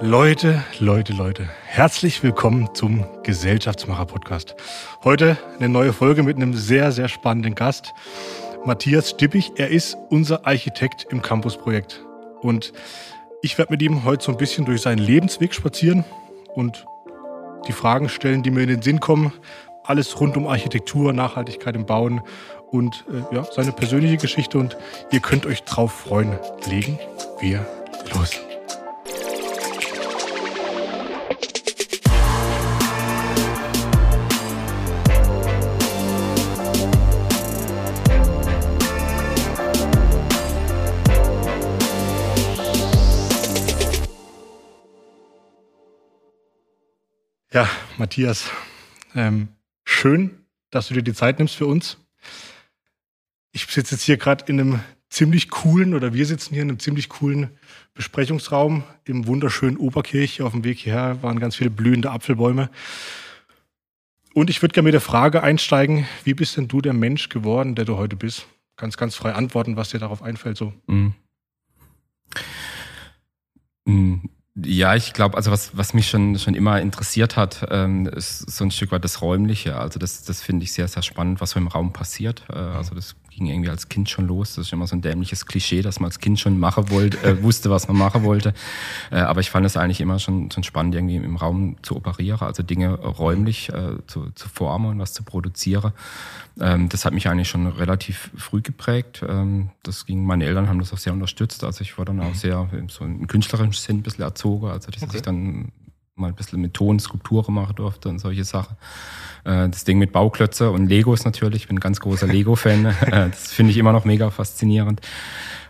[0.00, 4.56] Leute, Leute, Leute, herzlich willkommen zum Gesellschaftsmacher Podcast.
[5.04, 7.94] Heute eine neue Folge mit einem sehr, sehr spannenden Gast,
[8.64, 9.52] Matthias Stippig.
[9.56, 12.04] Er ist unser Architekt im Campus-Projekt.
[12.40, 12.72] Und
[13.40, 16.04] ich werde mit ihm heute so ein bisschen durch seinen Lebensweg spazieren
[16.54, 16.86] und
[17.68, 19.32] die Fragen stellen, die mir in den Sinn kommen.
[19.84, 22.20] Alles rund um Architektur, Nachhaltigkeit im Bauen
[22.70, 24.58] und äh, ja, seine persönliche Geschichte.
[24.58, 24.76] Und
[25.12, 26.36] ihr könnt euch drauf freuen.
[26.68, 26.98] Legen
[27.40, 27.64] wir
[28.14, 28.40] los.
[47.54, 48.50] Ja, Matthias,
[49.14, 49.46] ähm,
[49.84, 50.32] schön,
[50.70, 51.98] dass du dir die Zeit nimmst für uns.
[53.52, 56.80] Ich sitze jetzt hier gerade in einem ziemlich coolen, oder wir sitzen hier in einem
[56.80, 57.56] ziemlich coolen
[57.94, 60.42] Besprechungsraum im wunderschönen Oberkirch.
[60.42, 62.70] Auf dem Weg hierher waren ganz viele blühende Apfelbäume.
[64.34, 67.76] Und ich würde gerne mit der Frage einsteigen, wie bist denn du der Mensch geworden,
[67.76, 68.48] der du heute bist?
[68.76, 70.56] Ganz, ganz frei antworten, was dir darauf einfällt.
[70.56, 70.72] So.
[70.88, 71.10] Mm.
[73.84, 74.28] Mm.
[74.56, 78.62] Ja, ich glaube, also was, was mich schon, schon immer interessiert hat, ähm, ist so
[78.64, 79.76] ein Stück weit das Räumliche.
[79.76, 82.44] Also das, das finde ich sehr, sehr spannend, was so im Raum passiert.
[82.48, 84.54] Äh, also das ging irgendwie als Kind schon los.
[84.54, 87.42] Das ist immer so ein dämliches Klischee, dass man als Kind schon machen wollte, äh,
[87.42, 88.54] wusste, was man machen wollte.
[89.10, 92.40] Äh, aber ich fand es eigentlich immer schon, schon spannend, irgendwie im Raum zu operieren,
[92.40, 95.92] also Dinge räumlich äh, zu, zu formen und was zu produzieren.
[96.60, 99.24] Ähm, das hat mich eigentlich schon relativ früh geprägt.
[99.26, 101.64] Ähm, das ging, meine Eltern haben das auch sehr unterstützt.
[101.64, 102.34] Also ich war dann auch mhm.
[102.34, 105.16] sehr so im künstlerischen Sinn ein bisschen erzogen, also dass okay.
[105.16, 105.72] ich dann
[106.16, 108.76] mal ein bisschen mit Ton Skulpturen machen durfte und solche Sachen.
[109.44, 111.62] Äh, das Ding mit Bauklötze und Legos natürlich.
[111.62, 112.84] Ich bin ein ganz großer Lego-Fan.
[113.04, 115.00] Äh, das finde ich immer noch mega faszinierend.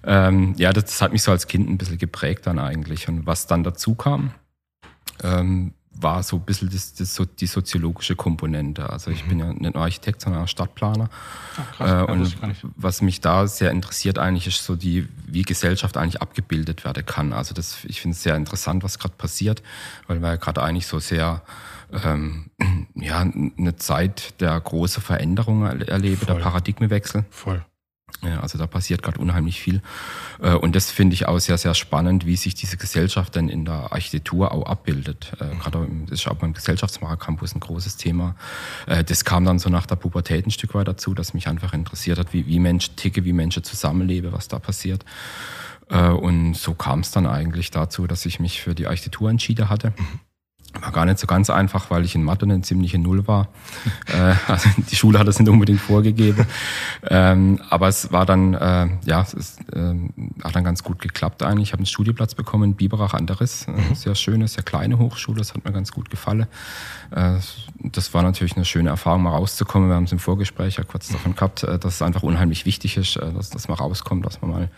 [0.05, 3.09] Ähm, ja, das hat mich so als Kind ein bisschen geprägt dann eigentlich.
[3.09, 4.33] Und was dann dazu kam,
[5.23, 8.91] ähm, war so ein bisschen das, das, so die soziologische Komponente.
[8.91, 9.29] Also ich mhm.
[9.29, 11.09] bin ja nicht nur Architekt, sondern auch Stadtplaner.
[11.57, 12.37] Ach, krass, äh, und
[12.77, 17.33] was mich da sehr interessiert eigentlich ist so die, wie Gesellschaft eigentlich abgebildet werden kann.
[17.33, 19.63] Also das, ich finde es sehr interessant, was gerade passiert,
[20.07, 21.43] weil wir ja gerade eigentlich so sehr
[22.05, 22.51] ähm,
[22.95, 26.37] ja, eine Zeit der großen Veränderungen erlebe, Voll.
[26.37, 27.25] der Paradigmenwechsel.
[27.31, 27.65] Voll.
[28.25, 29.83] Ja, also da passiert gerade unheimlich viel.
[30.41, 33.65] Äh, und das finde ich auch sehr, sehr spannend, wie sich diese Gesellschaft dann in
[33.65, 35.33] der Architektur auch abbildet.
[35.41, 35.59] Äh, mhm.
[35.59, 38.37] Gerade das ist auch beim Gesellschaftsmacher Campus ein großes Thema.
[38.87, 41.73] Äh, das kam dann so nach der Pubertät ein Stück weit dazu, dass mich einfach
[41.73, 45.05] interessiert hat, wie, wie Menschen ticke, wie Menschen zusammenleben, was da passiert.
[45.91, 49.93] Und so kam es dann eigentlich dazu, dass ich mich für die Architektur entschieden hatte.
[49.99, 50.21] Mhm
[50.81, 53.49] war gar nicht so ganz einfach, weil ich in Mathe eine ziemliche Null war.
[54.07, 56.47] äh, also die Schule hat das nicht unbedingt vorgegeben.
[57.09, 59.95] Ähm, aber es war dann, äh, ja, es ist, äh,
[60.43, 61.69] hat dann ganz gut geklappt eigentlich.
[61.69, 63.67] Ich habe einen Studieplatz bekommen in Biberach an der Riss.
[63.67, 63.95] Mhm.
[63.95, 66.47] Sehr schöne, sehr kleine Hochschule, das hat mir ganz gut gefallen.
[67.11, 67.39] Äh,
[67.79, 69.89] das war natürlich eine schöne Erfahrung, mal rauszukommen.
[69.89, 72.97] Wir haben es im Vorgespräch ja kurz davon gehabt, äh, dass es einfach unheimlich wichtig
[72.97, 74.69] ist, äh, dass, dass man rauskommt, dass man mal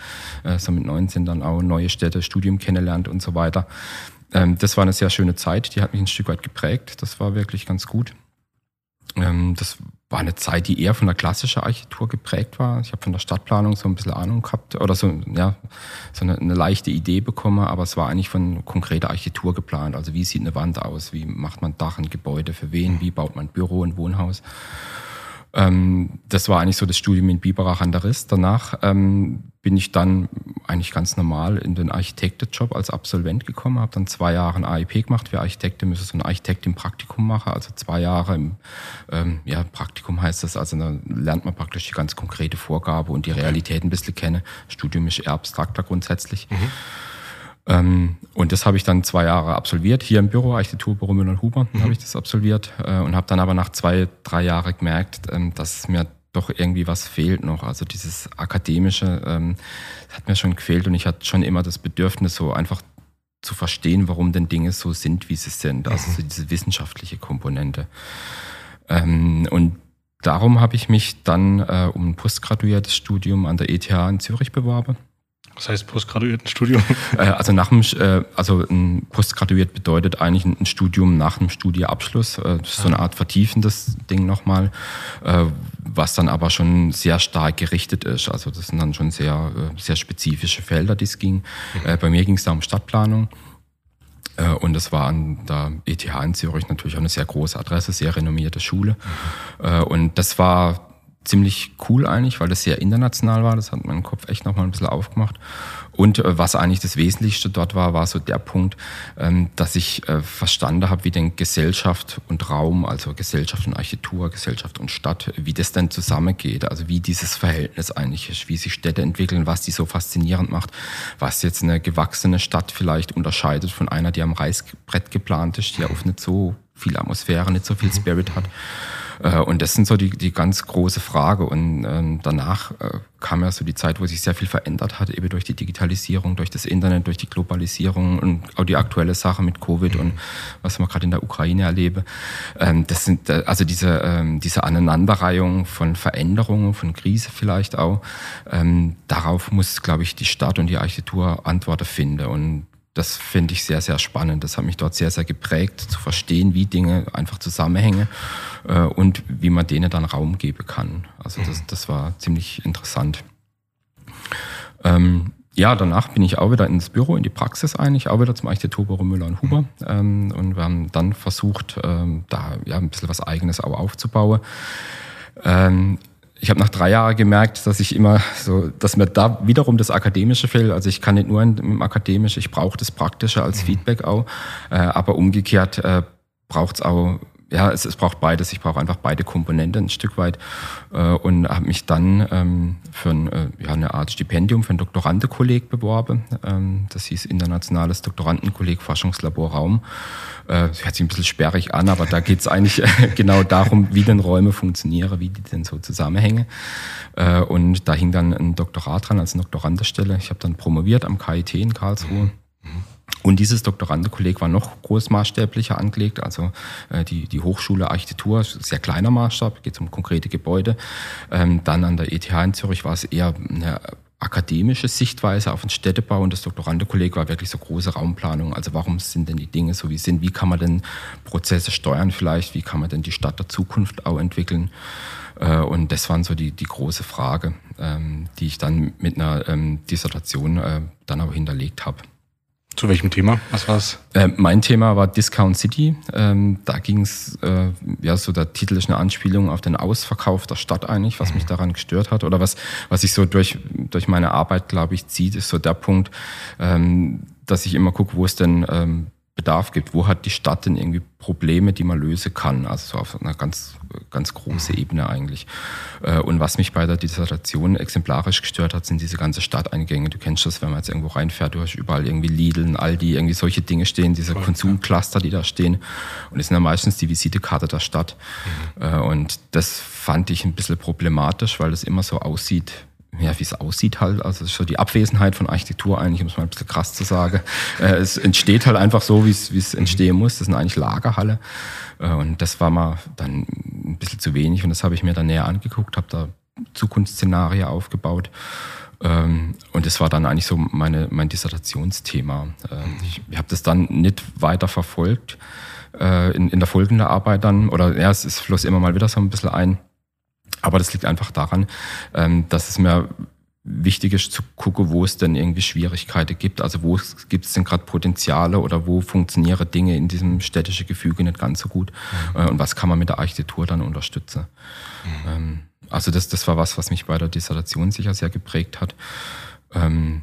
[0.44, 3.66] äh, so mit 19 dann auch neue Städte, Studium kennenlernt und so weiter.
[4.32, 7.02] Ähm, das war eine sehr schöne Zeit, die hat mich ein Stück weit geprägt.
[7.02, 8.14] Das war wirklich ganz gut.
[9.16, 9.78] Ähm, das
[10.08, 12.80] war eine Zeit, die eher von der klassischen Architektur geprägt war.
[12.80, 15.56] Ich habe von der Stadtplanung so ein bisschen Ahnung gehabt oder so, ja,
[16.12, 19.96] so eine, eine, leichte Idee bekommen, aber es war eigentlich von konkreter Architektur geplant.
[19.96, 23.10] Also wie sieht eine Wand aus, wie macht man Dach, ein Gebäude, für wen, wie
[23.10, 24.42] baut man Büro, ein Wohnhaus.
[25.56, 28.26] Ähm, das war eigentlich so das Studium in Biberach an der Riss.
[28.26, 30.28] Danach ähm, bin ich dann
[30.66, 35.06] eigentlich ganz normal in den Architektenjob als Absolvent gekommen, habe dann zwei Jahre ein AIP
[35.06, 35.32] gemacht.
[35.32, 38.56] Wir Architekten müssen so ein Architekt im Praktikum machen, also zwei Jahre im
[39.10, 43.24] ähm, ja, Praktikum heißt das, also da lernt man praktisch die ganz konkrete Vorgabe und
[43.24, 44.42] die Realität ein bisschen kennen.
[44.68, 46.48] Studium ist eher abstrakter grundsätzlich.
[46.50, 46.70] Mhm.
[47.66, 51.66] Ähm, und das habe ich dann zwei Jahre absolviert, hier im Büro, Architekturbüro Müller Huber,
[51.72, 51.82] mhm.
[51.82, 55.52] habe ich das absolviert äh, und habe dann aber nach zwei, drei Jahren gemerkt, ähm,
[55.54, 57.62] dass mir doch irgendwie was fehlt noch.
[57.62, 59.56] Also dieses akademische ähm,
[60.12, 62.82] hat mir schon gefehlt und ich hatte schon immer das Bedürfnis, so einfach
[63.42, 65.88] zu verstehen, warum denn Dinge so sind, wie sie sind.
[65.88, 67.86] Also so diese wissenschaftliche Komponente.
[68.88, 69.76] Ähm, und
[70.22, 74.52] darum habe ich mich dann äh, um ein postgraduiertes Studium an der ETH in Zürich
[74.52, 74.96] beworben
[75.56, 76.82] was heißt Postgraduiertenstudium?
[77.16, 82.38] Äh, also nach dem, äh, also ein Postgraduiert bedeutet eigentlich ein Studium nach dem Studieabschluss.
[82.38, 84.70] Äh, das ist so eine Art vertiefendes Ding nochmal,
[85.78, 88.28] was dann aber schon sehr stark gerichtet ist.
[88.28, 91.42] Also das sind dann schon sehr, sehr spezifische Felder, die es ging.
[91.74, 91.98] Mhm.
[92.00, 93.28] Bei mir ging es da um Stadtplanung.
[94.60, 98.14] Und das war an der ETH in Zürich natürlich auch eine sehr große Adresse, sehr
[98.14, 98.96] renommierte Schule.
[99.62, 99.82] Mhm.
[99.84, 100.95] Und das war
[101.26, 103.56] ziemlich cool eigentlich, weil das sehr international war.
[103.56, 105.36] Das hat meinen Kopf echt nochmal ein bisschen aufgemacht.
[105.92, 108.76] Und äh, was eigentlich das Wesentlichste dort war, war so der Punkt,
[109.18, 114.30] ähm, dass ich äh, verstanden habe, wie denn Gesellschaft und Raum, also Gesellschaft und Architektur,
[114.30, 116.70] Gesellschaft und Stadt, wie das denn zusammengeht.
[116.70, 120.70] Also wie dieses Verhältnis eigentlich ist, wie sich Städte entwickeln, was die so faszinierend macht,
[121.18, 125.82] was jetzt eine gewachsene Stadt vielleicht unterscheidet von einer, die am Reißbrett geplant ist, die
[125.82, 128.44] ja oft nicht so viel Atmosphäre, nicht so viel Spirit hat.
[129.22, 131.44] Äh, und das sind so die, die ganz große Frage.
[131.44, 135.10] Und ähm, danach äh, kam ja so die Zeit, wo sich sehr viel verändert hat,
[135.10, 139.42] eben durch die Digitalisierung, durch das Internet, durch die Globalisierung und auch die aktuelle Sache
[139.42, 140.12] mit Covid und
[140.62, 142.04] was wir gerade in der Ukraine erleben.
[142.58, 148.02] Ähm, das sind äh, also diese, ähm, diese Aneinanderreihung von Veränderungen, von Krise vielleicht auch.
[148.50, 152.26] Ähm, darauf muss, glaube ich, die Stadt und die Architektur Antworten finden.
[152.26, 154.42] Und das finde ich sehr, sehr spannend.
[154.42, 158.08] Das hat mich dort sehr, sehr geprägt, zu verstehen, wie Dinge einfach zusammenhängen
[158.66, 161.06] äh, und wie man denen dann Raum geben kann.
[161.22, 163.22] Also das, das war ziemlich interessant.
[164.82, 168.34] Ähm, ja, danach bin ich auch wieder ins Büro, in die Praxis eigentlich, auch wieder
[168.34, 169.64] zum Architekturbüro Müller und Huber.
[169.86, 174.40] Ähm, und wir haben dann versucht, ähm, da ja, ein bisschen was Eigenes auch aufzubauen.
[175.44, 175.98] Ähm,
[176.40, 179.90] ich habe nach drei Jahren gemerkt, dass ich immer so, dass mir da wiederum das
[179.90, 180.70] Akademische fehlt.
[180.70, 183.66] Also ich kann nicht nur im Akademischen, ich brauche das Praktische als mhm.
[183.66, 184.26] Feedback auch.
[184.70, 186.02] Äh, aber umgekehrt äh,
[186.48, 187.18] braucht es auch
[187.50, 188.52] ja, es, es braucht beides.
[188.52, 190.38] Ich brauche einfach beide Komponenten ein Stück weit
[190.92, 194.78] äh, und habe mich dann ähm, für ein, äh, ja, eine Art Stipendium für ein
[194.78, 196.24] Doktorandenkolleg beworben.
[196.44, 199.82] Ähm, das hieß Internationales Doktorandenkolleg Forschungslabor Raum.
[200.48, 202.82] Äh, hört sich ein bisschen sperrig an, aber da geht es eigentlich
[203.14, 206.46] genau darum, wie denn Räume funktionieren, wie die denn so zusammenhängen.
[207.14, 210.16] Äh, und da hing dann ein Doktorat dran als Doktorandenstelle.
[210.16, 212.30] Ich habe dann promoviert am KIT in Karlsruhe.
[212.62, 212.86] Mhm.
[213.26, 216.52] Und dieses Doktorandenkolleg war noch großmaßstäblicher angelegt, also
[216.90, 220.76] äh, die, die Hochschule Architektur, sehr kleiner Maßstab, geht um konkrete Gebäude.
[221.32, 223.80] Ähm, dann an der ETH in Zürich war es eher eine
[224.20, 228.54] akademische Sichtweise auf den Städtebau und das Doktorandenkolleg war wirklich so große Raumplanung.
[228.54, 230.22] Also warum sind denn die Dinge so wie sind?
[230.22, 230.82] Wie kann man denn
[231.24, 232.54] Prozesse steuern vielleicht?
[232.54, 234.70] Wie kann man denn die Stadt der Zukunft auch entwickeln?
[235.40, 239.48] Äh, und das waren so die, die große Frage, ähm, die ich dann mit einer
[239.48, 241.98] ähm, Dissertation äh, dann auch hinterlegt habe.
[242.76, 243.40] Zu welchem Thema?
[243.50, 243.98] Was war's?
[244.12, 245.96] Äh, mein Thema war Discount City.
[246.12, 247.70] Ähm, da ging's, äh,
[248.02, 251.36] ja, so der Titel ist eine Anspielung auf den Ausverkauf der Stadt eigentlich, was mhm.
[251.36, 252.22] mich daran gestört hat.
[252.22, 252.56] Oder was,
[252.90, 256.10] was ich so durch, durch meine Arbeit, glaube ich, zieht, ist so der Punkt,
[256.58, 259.06] ähm, dass ich immer gucke, wo es denn ähm,
[259.36, 259.92] Bedarf gibt.
[259.92, 262.66] Wo hat die Stadt denn irgendwie Probleme, die man lösen kann?
[262.66, 263.76] Also so auf einer ganz,
[264.10, 264.76] ganz großen.
[264.76, 265.46] Ebene eigentlich.
[266.02, 270.08] Äh, und was mich bei der Dissertation exemplarisch gestört hat, sind diese ganze Stadteingänge.
[270.08, 273.34] Du kennst das, wenn man jetzt irgendwo reinfährt, du hast überall irgendwie Lidl, Aldi, irgendwie
[273.34, 275.82] solche Dinge stehen, diese Konsumcluster, die da stehen.
[276.30, 278.16] Und es sind ja meistens die Visitekarte der Stadt.
[278.76, 278.82] Mhm.
[278.82, 282.72] Äh, und das fand ich ein bisschen problematisch, weil es immer so aussieht,
[283.18, 284.24] ja, wie es aussieht halt.
[284.24, 287.40] Also so die Abwesenheit von Architektur eigentlich, um es mal ein bisschen krass zu sagen.
[287.80, 290.38] Äh, es entsteht halt einfach so, wie es, wie es entstehen muss.
[290.38, 291.38] Das sind eigentlich Lagerhalle.
[291.98, 293.46] Äh, und das war mal dann
[293.84, 294.64] ein bisschen zu wenig.
[294.64, 296.28] Und das habe ich mir dann näher angeguckt, habe da
[296.74, 298.30] Zukunftsszenarien aufgebaut.
[299.02, 302.48] Ähm, und das war dann eigentlich so meine, mein Dissertationsthema.
[302.70, 305.38] Ähm, ich habe das dann nicht weiter verfolgt
[305.98, 307.68] äh, in, in der folgenden Arbeit dann.
[307.68, 309.78] Oder ja, es, es floss immer mal wieder so ein bisschen ein
[310.66, 311.66] aber das liegt einfach daran,
[312.12, 313.08] ähm, dass es mir
[313.62, 316.60] wichtig ist zu gucken, wo es denn irgendwie Schwierigkeiten gibt.
[316.60, 321.24] Also wo gibt es denn gerade Potenziale oder wo funktionieren Dinge in diesem städtischen Gefüge
[321.24, 321.92] nicht ganz so gut
[322.34, 322.40] mhm.
[322.40, 324.46] Äh, und was kann man mit der Architektur dann unterstützen.
[325.04, 325.30] Mhm.
[325.30, 328.96] Ähm, also das, das war was, was mich bei der Dissertation sicher sehr geprägt hat.
[329.72, 330.22] Ähm,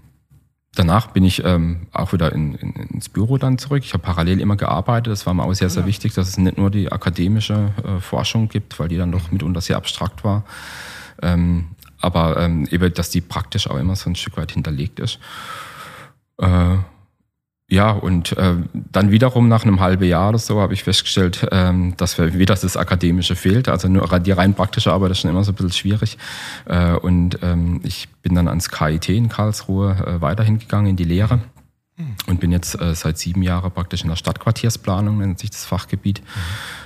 [0.75, 3.83] danach bin ich ähm, auch wieder in, in, ins Büro dann zurück.
[3.85, 5.11] Ich habe parallel immer gearbeitet.
[5.11, 5.87] Das war mir auch sehr, sehr ja.
[5.87, 9.61] wichtig, dass es nicht nur die akademische äh, Forschung gibt, weil die dann doch mitunter
[9.61, 10.43] sehr abstrakt war.
[11.21, 11.67] Ähm,
[11.99, 15.19] aber ähm, eben, dass die praktisch auch immer so ein Stück weit hinterlegt ist.
[16.37, 16.77] Äh,
[17.73, 18.53] ja, und äh,
[18.91, 22.53] dann wiederum nach einem halben Jahr oder so habe ich festgestellt, ähm, dass wir wieder
[22.53, 23.67] das Akademische fehlt.
[23.67, 26.19] Also nur die rein praktische Arbeit ist schon immer so ein bisschen schwierig.
[26.65, 31.03] Äh, und ähm, ich bin dann ans KIT in Karlsruhe äh, weiterhin gegangen in die
[31.03, 31.39] Lehre
[32.27, 36.21] und bin jetzt äh, seit sieben Jahren praktisch in der Stadtquartiersplanung, nennt sich das Fachgebiet.
[36.21, 36.27] Mhm.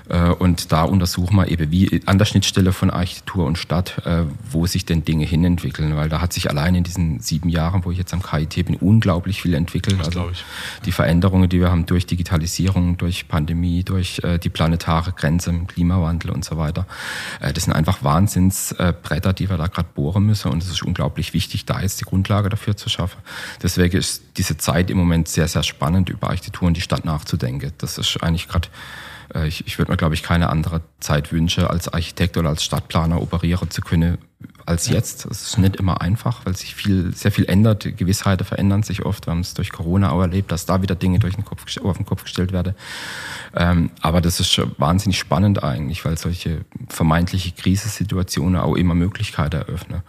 [0.10, 4.24] Äh, und da untersuchen wir eben wie an der Schnittstelle von Architektur und Stadt, äh,
[4.50, 5.96] wo sich denn Dinge hinentwickeln.
[5.96, 8.76] Weil da hat sich allein in diesen sieben Jahren, wo ich jetzt am KIT bin,
[8.76, 10.00] unglaublich viel entwickelt.
[10.00, 10.32] Das also
[10.86, 15.68] die Veränderungen, die wir haben durch Digitalisierung, durch Pandemie, durch äh, die planetare Grenze im
[15.68, 16.86] Klimawandel und so weiter.
[17.40, 20.52] Äh, das sind einfach Wahnsinnsbretter, die wir da gerade bohren müssen.
[20.52, 23.18] Und es ist unglaublich wichtig, da jetzt die Grundlage dafür zu schaffen.
[23.62, 27.72] Deswegen ist diese Zeit im Moment sehr, sehr spannend, über Architektur und die Stadt nachzudenken.
[27.78, 28.72] Das ist eigentlich gerade äh,
[29.46, 33.22] ich, ich würde mir, glaube ich, keine andere Zeit wünschen, als Architekt oder als Stadtplaner
[33.22, 34.17] operieren zu können,
[34.65, 35.25] als jetzt.
[35.25, 37.98] Es ist nicht immer einfach, weil sich viel, sehr viel ändert.
[37.98, 39.25] Gewissheiten verändern sich oft.
[39.25, 41.98] Wir haben es durch Corona auch erlebt, dass da wieder Dinge durch den Kopf, auf
[41.98, 42.75] den Kopf gestellt werden.
[43.55, 49.55] Ähm, aber das ist schon wahnsinnig spannend eigentlich, weil solche vermeintliche Krisensituationen auch immer Möglichkeiten
[49.55, 50.03] eröffnen.